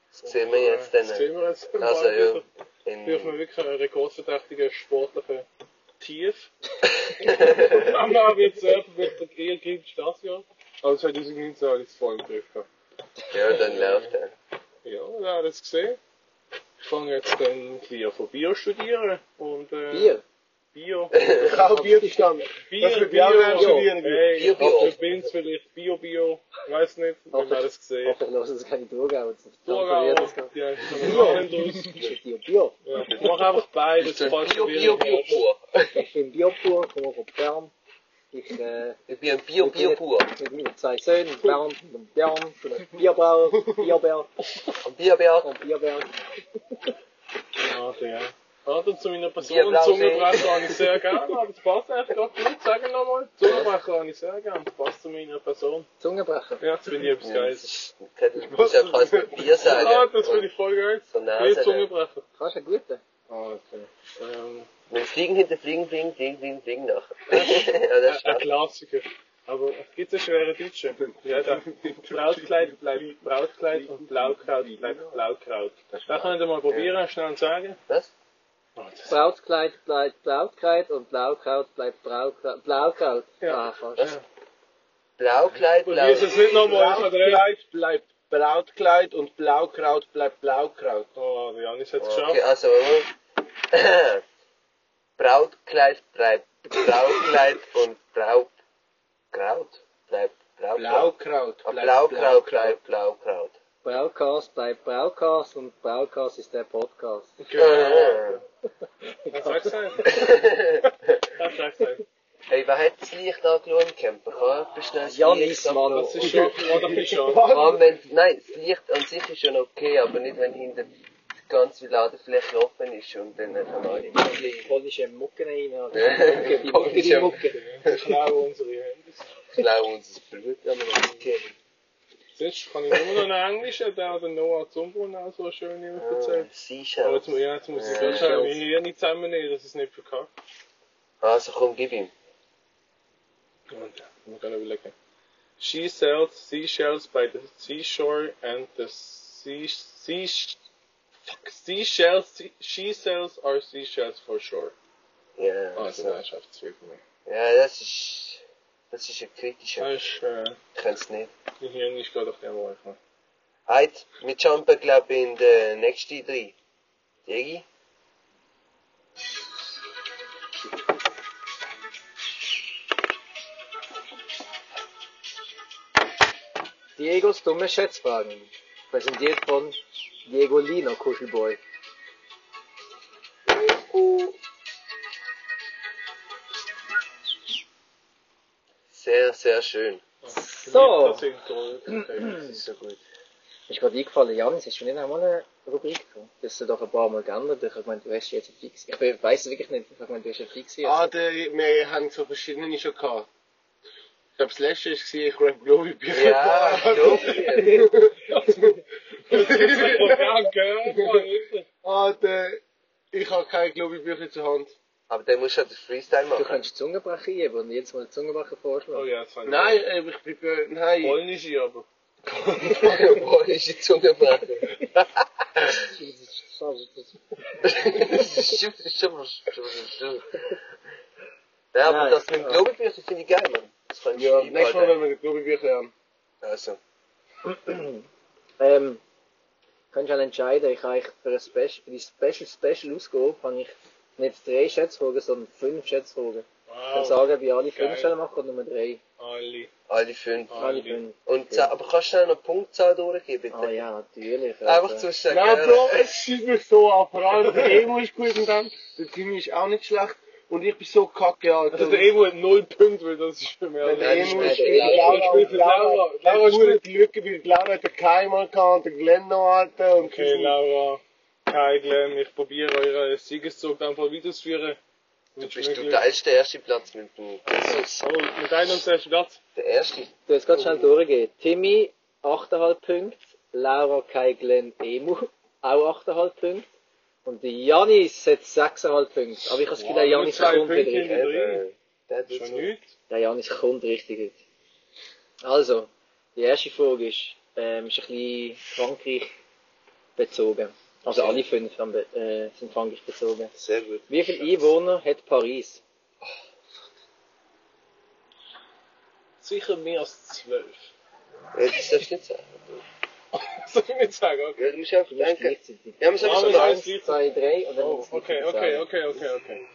[0.10, 1.18] Das sehen wir jetzt Das dann.
[1.18, 2.42] sehen wir jetzt Also, ja.
[2.86, 5.40] In, Dürfen wir wirklich einen rekordverdächtigen sportlichen
[6.00, 6.52] Tief.
[7.96, 10.44] Aber wird surfen, wird der eher kritisch das Jahr.
[10.82, 12.70] Also 2019 habe ich es voll im Griff gehabt.
[13.34, 14.30] Ja, dann läuft er.
[14.84, 15.98] Ja, wer hat es gesehen?
[16.82, 20.24] Ich fange jetzt dann bisschen von Bio studieren und äh, Bier.
[20.74, 21.10] Bio.
[21.14, 22.44] Ich habe Bier verstanden.
[22.70, 24.04] Bier, für Bio, Bier studieren?
[24.04, 24.70] Hey, Bio, Bio.
[24.82, 28.10] Bio, bin's vielleicht Bio, Bio, weiß nicht, wir werden es gesehen.
[28.10, 28.90] Hoffentlich lassen sie keine.
[28.90, 32.24] Thurgau, Das ja, ich kann noch nicht.
[32.24, 32.74] Bio, Bio.
[32.86, 35.58] Ja, mach einfach beides, Bio, Bio, Bio pur.
[35.94, 37.72] Ich bin Biopur, komme von Bern.
[38.34, 40.18] Ich, äh, Ich bin ein Bio, Bio pur.
[40.40, 44.26] mit meinen zwei Söhnen, Bernd und Björn, bin ein Bierbrauer, Bierberg
[44.88, 45.46] Ein Bierberg.
[45.46, 46.04] und Bierberg.
[47.78, 48.20] Ah, ja.
[48.66, 52.58] Also zu meiner Person, Zungenbrecher habe ich sehr gerne, aber das passt eigentlich gerade gut.
[52.64, 55.86] Sag nochmal, Zungenbrecher habe ich sehr gerne, das passt zu meiner Person.
[56.00, 56.58] Zungenbrecher.
[56.62, 57.96] Ja, das finde ich etwas Geiles.
[58.20, 59.88] das muss ja fast mit Bier sagen.
[59.88, 61.02] Ah, das finde ich voll geil.
[61.12, 61.20] So.
[61.64, 62.22] Zungenbrecher.
[62.40, 63.00] Kannst du einen guten?
[63.30, 63.84] Ah, okay.
[64.22, 64.62] Ähm,
[64.92, 67.04] Mit Fliegen hinter Fliegen, Fliegen, Fliegen, Fliegen, Fliegen nach.
[67.32, 69.00] ja, das ist ein Klassiker.
[69.46, 71.16] Aber es gibt einen schweren Deutschen.
[71.24, 71.62] Ja, da.
[72.10, 75.74] Brautkleid bleibt Brautkleid und Blaukraut bleibt Blaukraut.
[76.08, 77.76] Da könnt ihr mal probieren, schnell und sagen.
[77.88, 78.14] Was?
[78.76, 82.64] Oh, das Brautkleid bleibt Brautkleid und Blaukraut bleibt Braukraut.
[82.64, 83.26] Blaukraut.
[83.42, 83.70] Ja.
[83.70, 84.00] Ah, fast.
[84.00, 84.20] Was?
[85.18, 86.12] Blaukleid, Probier Blau.
[86.14, 87.00] es nicht nochmal.
[87.02, 91.06] Brautkleid bleibt Brautkleid und Blaukraut bleibt Blaukraut.
[91.16, 92.44] Oh, Janis hat es Okay, geschafft.
[92.50, 92.68] also.
[95.24, 99.70] Brautkleid bleibt Brautkleid und Braukraut
[100.10, 100.78] bleibt Braukraut.
[100.80, 103.52] Blaukraut bleibt Blaukraut bleibt Blaukraut.
[103.84, 107.34] Braucast bleibt Braucast und Braucast ist der Podcast.
[107.50, 108.42] Genau.
[109.32, 109.78] Was sagst du?
[111.40, 112.06] Was sagst du?
[112.50, 114.32] Hey, wer hat das Licht angeschaut im Camper?
[114.32, 115.96] Kann jemand schnell das Janis, Licht Mann.
[115.96, 116.52] Das ist schon,
[116.82, 117.34] doch nicht schon.
[117.80, 120.84] Wenn, nein, das Licht an sich ist schon okay, aber nicht, wenn hinter
[121.54, 125.72] ganze Ladefläche offen ist und dann kann man mehr Polnische Mucken rein.
[126.72, 127.96] Mucke, die Mucke, die Mucke.
[127.98, 129.20] Klauen unsere Handys.
[129.54, 131.56] klauen unser Blut, aber noch nicht
[132.36, 136.02] Sonst kann ich nur noch einen Englischen, der hat Noah Zumbrunn auch so schön immer
[136.02, 136.48] erzählt.
[136.48, 137.28] Aber Seashells.
[137.28, 140.30] jetzt, ja, jetzt muss ich ganz schnell meine Hirne zusammennehmen, dass es nicht verkackt.
[141.22, 142.10] Also komm, gib ihm.
[143.70, 144.92] Und wir können überlegen.
[145.60, 150.28] She sells seashells by the seashore and the sea, sea,
[151.26, 154.72] fuck, seashells, sea- she sells are seashells for sure.
[155.38, 157.00] Ja, also, das viel für mich.
[157.26, 158.42] ja, das ist,
[158.92, 159.92] das ist ein kritischer.
[159.94, 160.44] Das ist, äh,
[160.76, 161.30] Ich kann's nicht.
[161.60, 162.78] mein Hirn ist gerade auf dem Wolf.
[163.68, 166.54] Heute, wir jumpen, glaub ich, in den nächsten drei.
[167.28, 167.64] Digi?
[176.98, 178.40] Diegos dumme Schätzfragen.
[178.92, 179.74] Präsentiert von
[180.26, 181.58] Diego Lino, Kuschelboy.
[188.92, 190.00] Sehr, sehr schön.
[190.26, 191.16] So.
[192.50, 192.98] Ist so gut.
[193.68, 196.30] Ist gerade eingefallen, Janis, hast du nicht einmal eine Rubrik gehabt?
[196.42, 197.64] Das hast du doch ein paar Mal geändert.
[197.64, 198.88] Ich meine, du hast jetzt eine fix.
[198.88, 199.88] Ich weiss wirklich nicht.
[199.92, 200.78] Ich meine, du hast eine fix.
[200.86, 203.28] Ah, der, wir haben so verschiedene schon gehabt.
[204.32, 204.98] Ich glaube, das letzte war,
[205.28, 206.30] ich rap Glowy Bücher.
[206.32, 207.90] Ja, Globi.
[210.18, 211.66] Danke.
[211.86, 212.50] Ah, der,
[213.12, 214.70] ich habe keine Glowy Bücher zur Hand.
[215.10, 216.46] Aber dann musst du halt den Freestyle Du machen.
[216.46, 219.08] kannst Zungenbrecher geben und jetzt mal Zungenbrecher Oh vorschlagen.
[219.08, 221.04] ja, das fand ich Nein, äh, ich bin, äh, nein.
[221.04, 221.84] Polnische aber.
[223.20, 224.48] Polnische Zungenbrecher.
[231.74, 233.64] Ja, aber das mit dem Globebücher finde ich geil, Mann.
[233.88, 235.94] Das kann ich Ja, nächstes Mal, wenn wir Glowy Bücher haben.
[236.42, 236.78] Also,
[238.60, 239.00] Ähm,
[239.94, 243.62] kannst du halt entscheiden, ich habe für, ein Special, für die Special Special Ausgabe habe
[243.62, 243.68] ich
[244.18, 246.44] nicht drei Schätzfragen, sondern fünf Schätzfragen.
[246.68, 247.98] Ich kann Wow, sagen, wie alle fünf.
[248.00, 248.98] Stellen machen oder nur drei.
[249.20, 249.68] alle.
[249.90, 250.52] alle fünf.
[250.52, 251.14] Alle fünf.
[251.26, 253.56] Und, za- aber kannst du noch Punktzahl durchgeben, bitte?
[253.56, 254.60] Ah ja, natürlich.
[254.62, 255.36] Einfach Also, zu schnell.
[255.36, 257.08] Nein, Bro, es schießt mich so an.
[257.12, 260.16] Vor allem der Emo ist gut und dann, der Timmy ist auch nicht schlecht.
[260.54, 261.80] Und ich bin so kacke, Alter.
[261.80, 264.58] Also der Evo hat null Punkte, weil das ist für mich der Emo ist, ist
[264.60, 265.18] spielt Laura.
[265.18, 266.12] Laura und Laura.
[266.22, 266.48] Laura.
[266.48, 269.96] Ist gut Glück, weil Laura hat den Kai mal gehabt und den Glenn noch, Alter.
[269.96, 271.00] Und Okay, Laura,
[271.46, 274.76] Kai, Glenn, ich probiere euren Siegeszug einfach weiterzuführen.
[275.38, 278.04] Du bist du teilst den ersten Platz mit dem Jesus.
[278.04, 279.42] Oh, mit einem und ersten Platz.
[279.56, 280.02] Der erste.
[280.28, 281.32] Du jetzt ganz schnell durchgehen.
[281.42, 281.90] Timmy,
[282.22, 283.18] 8,5 Punkte.
[283.54, 285.18] Laura, Kai, Glenn, Emu,
[285.64, 286.64] auch 8,5 Punkte.
[287.26, 289.52] Und der Janis hat 6,5 Punkte.
[289.52, 290.92] Aber ich habe das Gefühl, der Janis kommt wieder.
[290.92, 291.74] Eben.
[292.10, 292.56] Der tut Schon so.
[292.58, 292.98] nichts.
[293.10, 295.48] Der Janis kommt richtig gut.
[295.50, 295.88] Also,
[296.36, 299.32] die erste Frage ist, ähm, ist ein bisschen Frankreich
[300.16, 300.70] bezogen.
[301.06, 303.50] Also alle fünf haben, be- äh, sind Frankreich bezogen.
[303.54, 304.02] Sehr gut.
[304.10, 305.82] Wie viele Einwohner hat Paris?
[309.40, 310.66] sicher mehr als 12.
[311.60, 312.44] Ja, das darfst du nicht sagen.
[313.74, 314.42] Soll ich nicht sagen?
[314.50, 314.66] Okay.
[314.66, 315.42] Ja, du musst einfach Du musst denken.
[315.44, 315.94] gleichzeitig.
[316.00, 318.78] Ja, man soll Ja, so wir sagen- Eins, zwei, drei und dann Oh, okay, okay,
[318.78, 319.68] okay, okay, okay.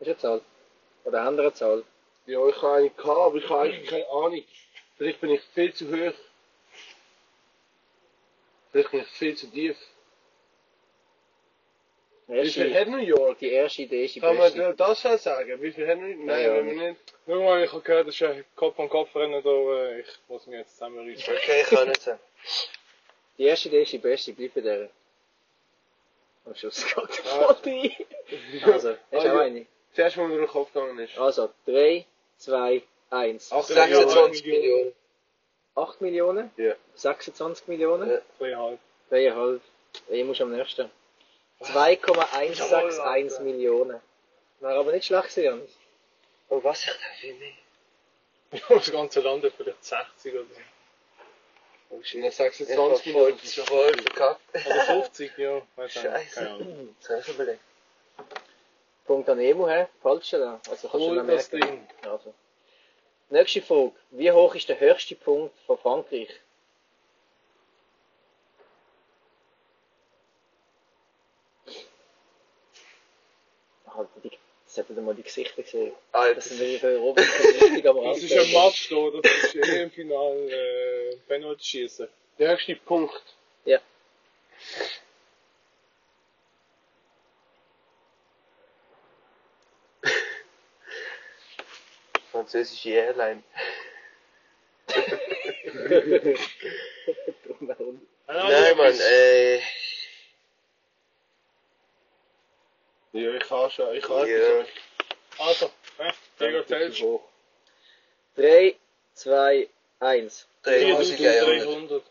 [0.00, 0.40] Ist eine Zahl.
[1.04, 1.84] Oder eine andere Zahl.
[2.26, 4.44] Ja, ich habe eine gehabt, aber ich habe eigentlich keine Ahnung.
[4.96, 6.14] Vielleicht bin ich viel zu hoch.
[8.70, 9.76] Vielleicht bin ich viel zu tief.
[12.28, 13.38] Die Wie viel hat New York?
[13.38, 14.74] die erste Idee ist die Kann man beste.
[14.76, 15.62] das schon sagen?
[15.62, 16.18] Wie viel hat New York?
[16.24, 16.56] Nein, Ja, ja.
[16.56, 17.00] wenn wir nicht.
[17.26, 19.50] Schau mal, ich habe gehört, das ist ein Kopf an Kopf rennen da.
[19.50, 21.34] äh, Ich muss mich jetzt zusammenreißen.
[21.34, 22.20] Okay, ich kann nicht sagen.
[23.38, 24.90] Die erste Idee ist die beste, bleib bei der.
[26.44, 27.54] Am Schluss geht der Ah.
[27.54, 27.92] voll rein.
[28.64, 29.66] Also, hast du Ah, auch eine?
[29.94, 31.16] Zuerst mal durch den Kopf gegangen ist.
[31.18, 32.04] Also, 3,
[32.36, 33.50] 2, 1.
[33.52, 34.92] Ach, 26 Millionen.
[35.74, 36.50] 8 Millionen?
[36.58, 36.74] Ja.
[36.94, 38.10] 26 Millionen?
[38.10, 38.18] Ja.
[38.36, 38.80] Zweieinhalb.
[39.10, 39.60] 3,5.
[40.08, 40.90] Ich muss am nächsten.
[41.60, 44.00] 2,161 Millionen.
[44.60, 45.70] Wäre aber nicht schlecht gewesen, Janis.
[46.48, 47.58] Und was ich darf ich nicht.
[48.68, 50.60] Das ganze Land hat vielleicht 60 oder so.
[51.90, 52.22] Oh shit.
[52.24, 53.46] Dann sagst du Ich hab 20 voll, Minuten.
[53.46, 54.40] voll verkackt.
[54.66, 55.62] Oder 50, ja.
[55.76, 55.92] Weiß.
[55.92, 56.34] Scheiße.
[56.34, 56.94] Keine Ahnung.
[56.98, 57.60] Jetzt kann ich überlegen.
[59.06, 59.86] Punkt an Emu, hä?
[60.02, 60.60] Falsch da.
[60.68, 61.68] Also kannst du Hol noch das merken.
[61.70, 61.88] Ding.
[62.10, 62.34] Also.
[63.30, 63.92] Nächste Frage.
[64.10, 66.28] Wie hoch ist der höchste Punkt von Frankreich?
[73.98, 74.30] Halt, die,
[74.64, 75.92] das hättet ihr mal die Gesichter gesehen.
[76.12, 76.36] Alter.
[76.36, 79.90] Das sind wir für richtig am Das ist ein Match da, das ist eh im
[79.90, 82.06] Finale äh, Penalty schießen.
[82.38, 83.20] Der höchste Punkt.
[83.64, 83.80] Ja.
[92.30, 93.42] Französische Airline.
[98.28, 99.58] Nein, Mann, äh.
[103.12, 103.94] Ja, ich habe schon.
[103.96, 104.64] Ich habe Ja.
[105.44, 105.66] Also,
[105.98, 107.00] äh, Gregor zählst.
[107.00, 107.22] hoch.
[108.36, 108.76] 3,
[109.14, 109.68] 2,
[110.00, 110.46] 1.
[110.62, 111.06] 3100.
[111.06, 112.02] 4300.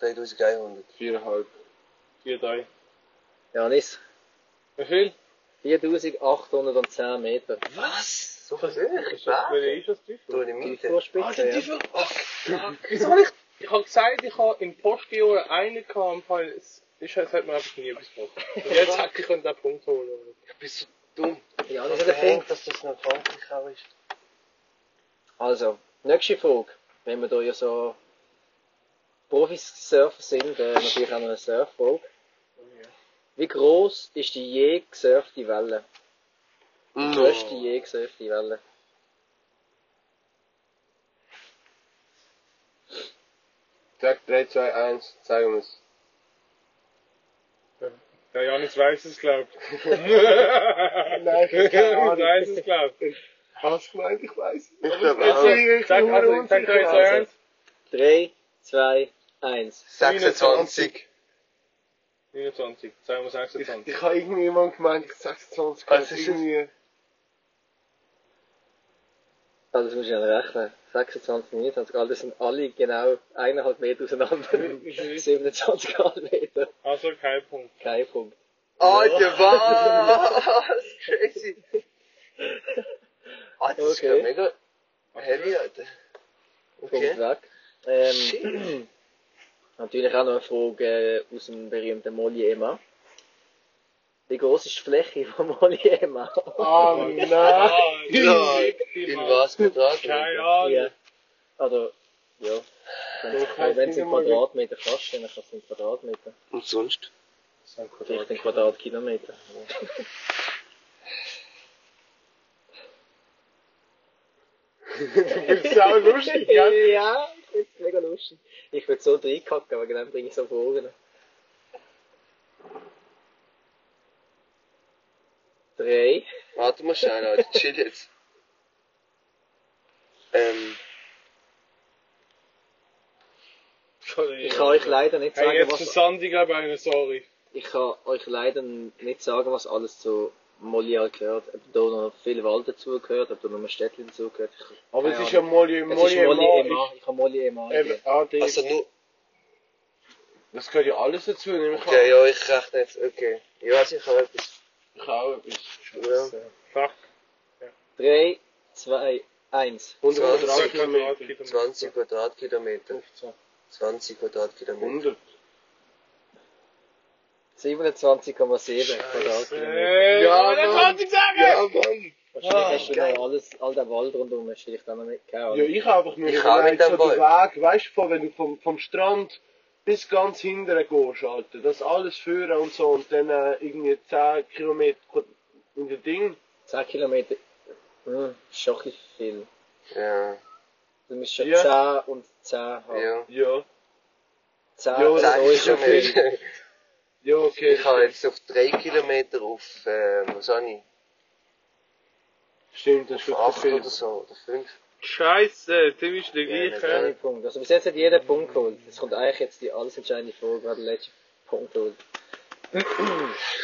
[0.00, 0.84] 3100.
[0.98, 1.46] Viereinhalb.
[2.24, 2.66] 4, 3.
[3.54, 3.98] Janis.
[4.76, 5.12] Wie viel?
[5.62, 7.58] 4810 Meter.
[7.76, 8.48] Was?
[8.48, 8.68] So viel?
[8.68, 10.20] Ist das, welche ist das tief?
[10.28, 10.88] Du in die Die Mitte.
[10.88, 12.74] Vorspitze, ja.
[12.88, 13.28] Wieso habe ich,
[13.60, 16.24] ich habe gesagt, ich habe im Postgeo einen gehabt,
[17.02, 17.92] es, ist, es hat mir einfach nie.
[17.92, 18.04] Und
[18.54, 20.08] jetzt hätte ich den Punkt holen.
[20.46, 20.86] Du bist so
[21.16, 21.40] dumm.
[21.68, 22.22] Janis Ich hat den Punkt.
[22.22, 23.84] denke, dass das noch auch ist.
[25.38, 26.68] Also, nächste Frage.
[27.04, 27.96] Wenn wir da ja so
[29.28, 32.00] Profis-Surfer sind, äh, natürlich auch noch eine Surffrage.
[33.36, 35.84] Wie groß ist die je gesurfte Welle?
[36.94, 38.60] Die größte je gesurfte Welle?
[44.00, 45.16] Sag 3, 2, 1.
[45.22, 45.80] Zeigen wir es.
[48.34, 49.56] Der Janis weiß es, glaubt.
[49.84, 52.18] Nein, ich keine Ahnung.
[52.18, 52.94] weiß es, glaubt.
[53.54, 54.70] Hast du gemeint, ich weiß es.
[54.70, 55.86] Ich glaube es auch.
[55.86, 57.34] Sag, also, sag euch so ernst.
[57.92, 58.30] 3,
[58.62, 59.08] 2,
[59.42, 59.84] 1.
[59.98, 61.08] 26.
[62.32, 62.92] 29.
[63.02, 63.94] Sagen wir Ich, 26.
[63.94, 65.88] ich habe irgendjemand gemeint, ich 26.
[65.90, 66.28] Was ist es?
[66.28, 66.68] irgendwie.
[69.72, 70.70] Also, das muss ich ja rechnen.
[70.92, 74.36] 26 Minuten, also das sind alle genau eineinhalb Meter auseinander.
[74.36, 76.68] 27,5 Meter.
[76.82, 77.70] Also kein Punkt.
[77.80, 78.36] Kein Punkt.
[78.78, 80.84] Alter, was?
[81.06, 81.56] Crazy.
[83.60, 84.16] Ah, das ist Okay.
[84.18, 84.52] ja mega
[85.14, 85.84] heavy, Alter.
[86.80, 87.18] Punkt Okay.
[87.18, 87.38] weg.
[87.86, 88.88] Ähm,
[89.78, 92.78] natürlich auch noch eine Frage äh, aus dem berühmten Molly Emma.
[94.28, 96.32] Wie groß ist die Fläche von Molly Emma?
[96.58, 97.28] Ah, nein.
[97.28, 98.60] Ja,
[98.94, 100.02] in was Quadrat?
[100.02, 100.72] Keine Ahnung.
[100.72, 100.88] Ja.
[101.58, 101.90] Oder,
[102.40, 102.60] ja.
[103.74, 106.32] Wenn es in Quadratmeter kannst, dann kannst du es in Quadratmeter.
[106.50, 107.10] Und sonst?
[108.04, 109.34] Vielleicht in Quadratkilometer.
[115.14, 116.90] Das ist auch lustig, gell?
[116.92, 118.38] ja, ich finde es mega lustig.
[118.70, 120.88] Ich würde so reinkacken, aber dann bringe ich so Fragen.
[125.82, 126.22] Drei.
[126.56, 127.50] Warte mal schnell, Alter.
[127.58, 128.08] Chill jetzt.
[130.32, 130.76] Ähm,
[134.38, 137.24] Ich kann euch leider nicht Hey, sagen, jetzt ein was, sandiger eine, sorry.
[137.52, 141.44] ich kann euch leider nicht sagen, was alles zu Molière gehört.
[141.54, 144.50] Ob da noch viel Wald dazu gehört, ob da noch ein Städtchen dazu gehört.
[144.58, 146.16] Ich, Aber es ist ja Molly Molly.
[146.18, 146.92] Emma.
[146.96, 147.70] Ich habe Molly Emma.
[148.04, 148.86] Ah, also nur,
[150.52, 152.18] das gehört ja alles dazu, nehme ich okay, an.
[152.18, 153.40] ja, ich rechne jetzt, okay.
[153.60, 154.61] Ja, also ich habe etwas.
[154.94, 156.32] Ich habe auch etwas.
[156.32, 156.38] Ja.
[156.72, 156.90] Fuck.
[157.98, 158.38] Drei,
[158.72, 159.96] zwei, eins.
[160.02, 161.44] 100 20 Quadratkilometer.
[161.44, 162.94] 20 Quadratkilometer.
[162.94, 163.32] 15.
[163.70, 164.86] 20 Quadratkilometer.
[164.86, 165.16] 100.
[167.58, 170.20] 27,7 Quadratkilometer.
[170.20, 171.38] Ja, das wollte ich sagen!
[171.38, 172.12] Ja, Mann.
[172.34, 173.12] Wahrscheinlich Ah, hast du geil.
[173.14, 175.58] noch alles, all den Wald rundum, hast du vielleicht dann noch nicht, Ahnung.
[175.58, 178.30] Ja, ich habe einfach nur Ich überlegt, so den Weg, weißt du, von, wenn du
[178.30, 179.38] vom, vom Strand
[179.84, 181.58] bis ganz hinten gehst, Alter.
[181.58, 184.98] Das alles führen und so und dann äh, irgendwie 10 Kilometer
[185.76, 186.36] in der Ding.
[186.66, 187.34] 10 Kilometer,
[188.04, 189.46] hm, ist schon viel.
[189.94, 190.36] Ja,
[191.08, 192.02] Du musst schon Ja.
[192.06, 193.00] 10 und 10 haben.
[193.00, 193.24] ja.
[193.28, 193.64] Ja.
[194.76, 196.00] 10 Ja, ist schon viel.
[196.12, 196.38] Kilometer.
[197.24, 197.74] Ja, okay.
[197.74, 200.80] Ich habe jetzt auf 3 Kilometer auf, äh, was habe ich?
[202.74, 203.74] Stimmt, das ist wirklich 8 viel.
[203.74, 204.68] oder so, oder 5.
[205.02, 206.94] Scheiße, Tim ist der Ja, gleiche.
[206.94, 207.44] Eine Punkt.
[207.44, 208.78] Also bis jetzt hat jeder Punkt geholt.
[208.88, 211.10] Es kommt eigentlich jetzt die alles entscheidende Frage, wer den letzten
[211.46, 211.94] Punkt holt.
[212.72, 212.84] Ich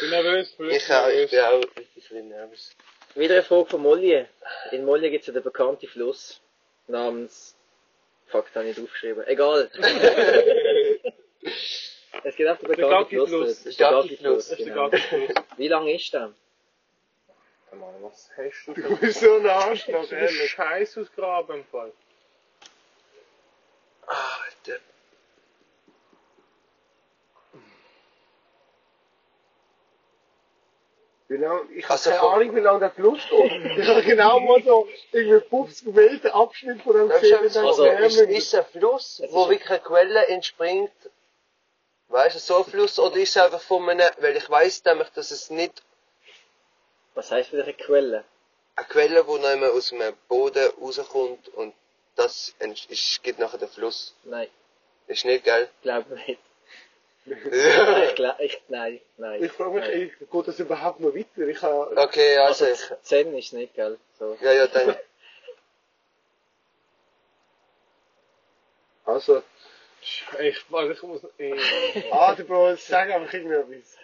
[0.01, 2.75] bin nervös, Ich, auch, ich bin auch richtig nervös.
[3.15, 4.25] Wieder eine Frage von Molly.
[4.71, 6.41] In Molly gibt es ja den bekannten Fluss
[6.87, 7.55] namens.
[8.27, 9.25] Fuck, da habe ich nicht aufgeschrieben.
[9.25, 9.71] Egal.
[12.23, 13.27] es gibt auch den bekannten.
[13.27, 13.63] Fluss.
[13.63, 14.33] Das Der ist der.
[14.35, 14.91] Das der Genau.
[15.57, 16.33] Wie lang ist der?
[17.75, 20.49] Mann, was hast du Du bist so ein Arschloch, ehrlich.
[20.55, 21.91] Scheiß ausgraben im Fall?
[24.07, 24.79] Ah, Alter.
[31.27, 33.77] Wie lang, ich habe Also keine Ahnung, wie lange der Fluss geht.
[33.77, 37.85] Ich habe genau mal so irgendwie 50 Meter Abschnitt von Darf See ich mit also,
[37.85, 40.91] ist, ist ein Fluss, wo wirklich eine Quelle entspringt?
[42.07, 45.09] Weißt du, so ein Fluss, oder ist es einfach von einem, weil ich weiss nämlich,
[45.09, 45.83] dass es nicht
[47.19, 48.23] Was heißt wieder eine Quelle?
[48.77, 51.73] eine Quelle, die immer aus dem Boden rauskommt und
[52.15, 52.55] das
[52.87, 54.15] ist, gibt nachher den Fluss.
[54.23, 54.47] Nein,
[55.07, 55.67] Ist nicht, gell?
[55.81, 56.39] glaube nicht.
[57.25, 57.35] Nein,
[58.07, 59.43] ich, glaub, ich, nein, nein.
[59.43, 59.91] Ich frage mich, nein.
[59.91, 61.45] ey, geht das überhaupt noch weiter?
[61.45, 63.99] Ich habe, okay, also, Also, 10 ist nicht, gell?
[64.17, 64.37] So.
[64.39, 64.95] ja, ja, dann,
[69.03, 69.43] also,
[70.39, 71.19] Ich, warte, ich muss.
[71.37, 73.97] Ich, ah, du Bro, sag einfach irgendetwas.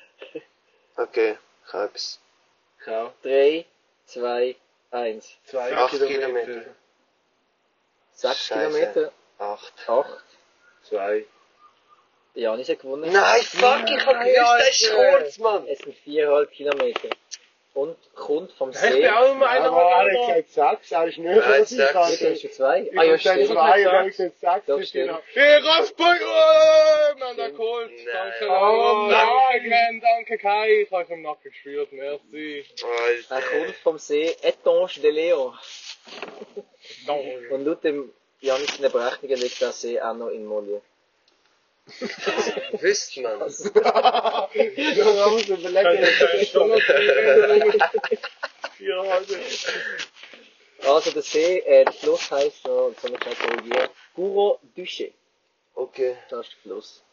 [0.98, 2.20] okay, ich habe etwas.
[2.86, 3.66] Ja, 3,
[4.08, 4.56] 2,
[4.92, 5.38] 1.
[5.46, 6.20] zwei Acht Kilometer.
[6.20, 6.62] Kilometer.
[8.14, 8.70] 6 Scheiße.
[8.72, 9.74] Kilometer, Acht.
[9.88, 10.24] 8.
[10.84, 11.26] Zwei.
[12.36, 13.12] Janis hat gewonnen.
[13.12, 15.68] Nein, fuck, ich hab gewusst, das ist kurz, Mann!
[15.68, 17.10] Es sind 4,5 Kilometer.
[17.76, 19.02] Und kommt vom ich See.
[19.02, 20.42] bin auch immer einer Aber er hat meiner.
[20.44, 21.92] gesagt sechs, er ist nicht Nein, ich sechs.
[21.92, 22.10] kann.
[22.10, 22.82] Jetzt hast du 2.
[22.82, 23.36] Ich Ah ja, stimmt.
[23.36, 24.66] zwei, Ich und er hab hat gesagt sechs.
[24.66, 25.22] Doch, das stimmt.
[25.34, 26.22] Hey, Raspberg!
[26.24, 27.92] Oh, haben den geholt.
[27.92, 28.06] Nein.
[28.40, 30.82] Danke, Oh, danke, danke, Kai.
[30.84, 32.66] Ich habe euch im Nacken gespürt, merci.
[33.30, 35.54] Er kommt vom See Etange de Leon.
[37.52, 40.82] Und laut dem Janis in der Berechnung liegt der See auch noch in Molje.
[42.82, 43.40] Wisst man.
[43.76, 44.50] Ja, da.
[46.46, 47.90] Schon noch drei.
[48.78, 49.40] Vier halbe.
[50.84, 55.12] Also der See, äh, der Fluss heisst noch, jetzt soll ich schnell korrigieren, Guro Duche.
[55.74, 57.04] Okay, Das ist der Fluss.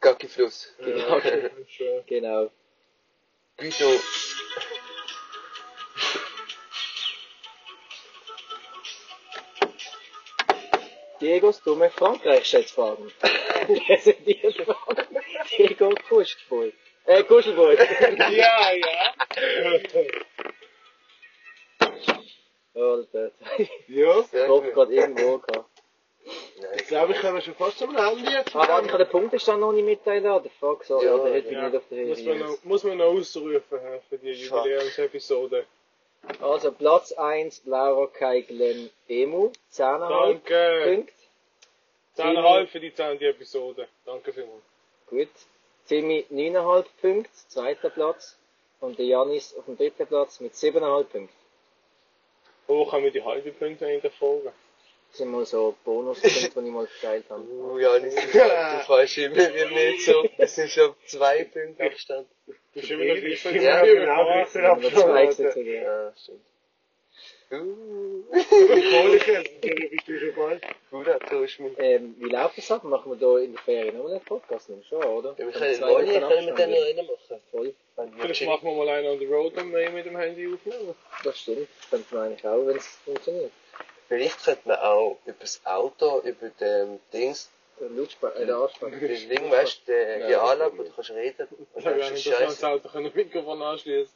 [0.00, 0.74] Gaggi-Fluss.
[0.78, 1.20] Genau.
[1.68, 2.04] Schön.
[2.06, 2.50] genau.
[3.56, 4.00] Guido.
[11.26, 13.10] Diegos dumme Frankreich-Schätzfragen.
[13.86, 14.96] Präsentiert von
[15.58, 16.72] Diego Kuschelboy.
[17.06, 17.76] Äh, Kuschelboy.
[18.30, 19.14] Ja, ja.
[22.74, 23.30] Alter.
[23.88, 25.70] Ja, Ich hoffe gerade irgendwo gehabt.
[26.76, 28.54] ich glaube, ich komme schon fast zum Ende jetzt.
[28.54, 30.26] Ah, warte, ich kann den Punktestand noch nicht mitteilen.
[30.26, 31.02] Ah, der Fuck, so.
[31.02, 31.68] Ja, Ja, der hätte ich Ja.
[31.68, 32.44] nicht auf der Muss man, Höhe.
[32.44, 34.30] noch, muss man noch ausrufen für die.
[34.32, 35.64] Jubiläumsepisode.
[36.40, 39.52] Also, Platz 1, Laura Kai Glenn Emu.
[39.72, 40.82] 10,5 Danke.
[40.84, 41.12] Punkte.
[42.16, 43.20] 10,5 für die 10.
[43.20, 43.88] Episode.
[44.04, 44.62] Danke vielmals.
[45.08, 45.28] Gut.
[45.86, 48.36] Timmy 9,5 Punkte, zweiter Platz.
[48.80, 51.28] Und der Janis auf dem dritten Platz mit 7,5 Punkten.
[52.66, 54.52] Oh, kann mir die halbe Punkte hinterfragen?
[55.08, 57.42] Das sind mal so Bonuspunkte, die ich mal verteilt habe.
[57.42, 58.38] Uh, ja, das ist, du
[58.86, 60.28] fährst immer wieder nicht so.
[60.36, 62.28] Es sind schon zwei Punkte Abstand.
[62.46, 65.66] Du bist immer noch gleich viel Ja, genau, zwei gesetzt haben.
[65.66, 66.40] Ja, stimmt.
[67.48, 70.62] Dann bist du schon bald.
[70.90, 71.72] gut, tust mich.
[71.78, 72.84] Ähm, wie läuft das ab?
[72.84, 74.68] Machen wir da in der Ferien noch einen Podcast?
[74.68, 75.34] Nicht schon, oder?
[75.38, 77.40] Ja, wir Dann können Wochen können wir den noch einen machen.
[77.50, 77.74] Voll.
[78.20, 80.94] Vielleicht machen wir mal einen on the road und wir mit dem Handy aufnehmen.
[81.24, 81.68] Das stimmt.
[81.90, 83.52] Könnte man eigentlich auch, wenn es funktioniert.
[84.08, 89.08] Vielleicht könnte man auch über das Auto, über den Dings, Der Lautsprecher, äh, der Ansprecher.
[89.08, 89.92] das Ding, weißt du,
[90.26, 90.42] die Ja.
[90.44, 91.46] Anlage, wo du kannst reden.
[91.50, 92.64] Und Ich dann habe ist eigentlich das.
[92.64, 94.12] Auto können Mikrofon anschließen.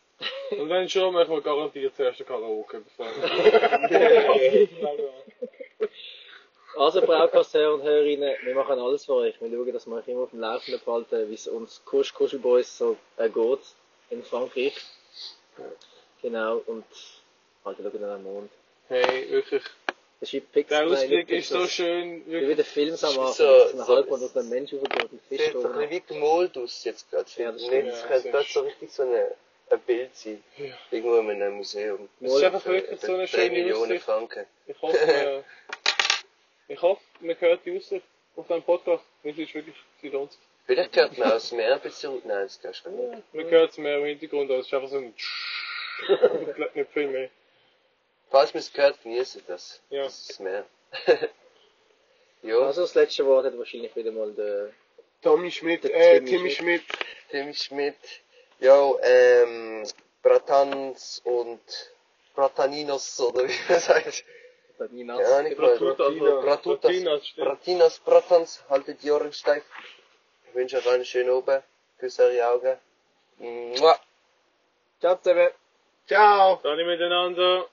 [0.51, 2.82] Und wenn schon, machen wir garantiert zuerst ein Karaoke.
[6.76, 9.34] Also, Braukast-Hörer und Hörerinnen, wir machen alles für euch.
[9.40, 12.78] Wir schauen, dass wir euch immer auf dem Laufenden behalten, wie es uns Kusch Kuschelboys
[12.78, 13.59] so äh, geht
[14.11, 14.74] in Frankreich.
[16.22, 16.84] Genau, und
[17.64, 18.51] halt, wir schauen dann am Mond.
[18.88, 19.62] Hey, wirklich.
[20.20, 20.76] Das ist Pixel.
[20.78, 22.22] Der Ausblick ist so schön.
[22.26, 22.57] Wie wie Wirklich.
[22.57, 25.40] der Film am Anfang, So- dass ein so- Halbmond auf einen Mensch aufgeht und Fisch
[25.40, 27.26] Sieht so ein bisschen wie gemalt aus jetzt gerade.
[27.36, 29.32] Ja, das Ja, das ist- so richtig so eine
[29.70, 30.42] ein Bild sein.
[30.56, 30.74] Ja.
[30.90, 32.08] Irgendwo in einem Museum.
[32.20, 34.04] Es ist einfach wirklich so eine schöne 3 Millionen Aussicht.
[34.04, 34.46] Franken.
[34.66, 35.42] Ich hoffe, äh,
[36.68, 38.04] ich hoffe, man hört die Aussicht
[38.36, 39.04] auf deinem Podcast.
[39.22, 40.40] Es ist wirklich, sie lohnt sich.
[40.66, 42.22] Vielleicht hört man aus dem Meer ein bisschen.
[42.24, 43.34] Nein, das kannst du nicht.
[43.34, 46.92] Man hört es mehr im Hintergrund, aber es ist einfach so ein Ich glaube nicht
[46.92, 47.30] viel mehr.
[48.30, 49.80] Falls man es gehört, genießen das.
[49.90, 50.04] Ja.
[50.04, 50.64] Das ist das Meer.
[52.42, 54.70] ja, Also das letzte Wort hat wahrscheinlich wieder mal der...
[55.22, 56.82] Tommy Schmidt, Der äh, Timmy Timmy Schmidt.
[57.30, 57.96] Tim Schmidt.
[58.61, 59.84] Ja, ähm,
[60.22, 61.61] Bratans und
[62.34, 64.24] Brataninos oder wie man sagt.
[64.90, 65.20] Nina.
[65.20, 65.76] Ja, nicht mal.
[65.78, 66.80] Bratutas, Bratutas.
[66.80, 67.32] Bratinas.
[67.36, 69.62] Bratinas, Bratans, haltet die Ohren steif.
[70.48, 71.62] Ich wünsche euch einen schönen Abend.
[71.98, 72.78] Küsse eure Augen.
[73.38, 73.98] Mua.
[75.00, 75.50] Ciao zusammen.
[76.06, 76.61] Ciao!
[76.62, 77.66] Alle miteinander.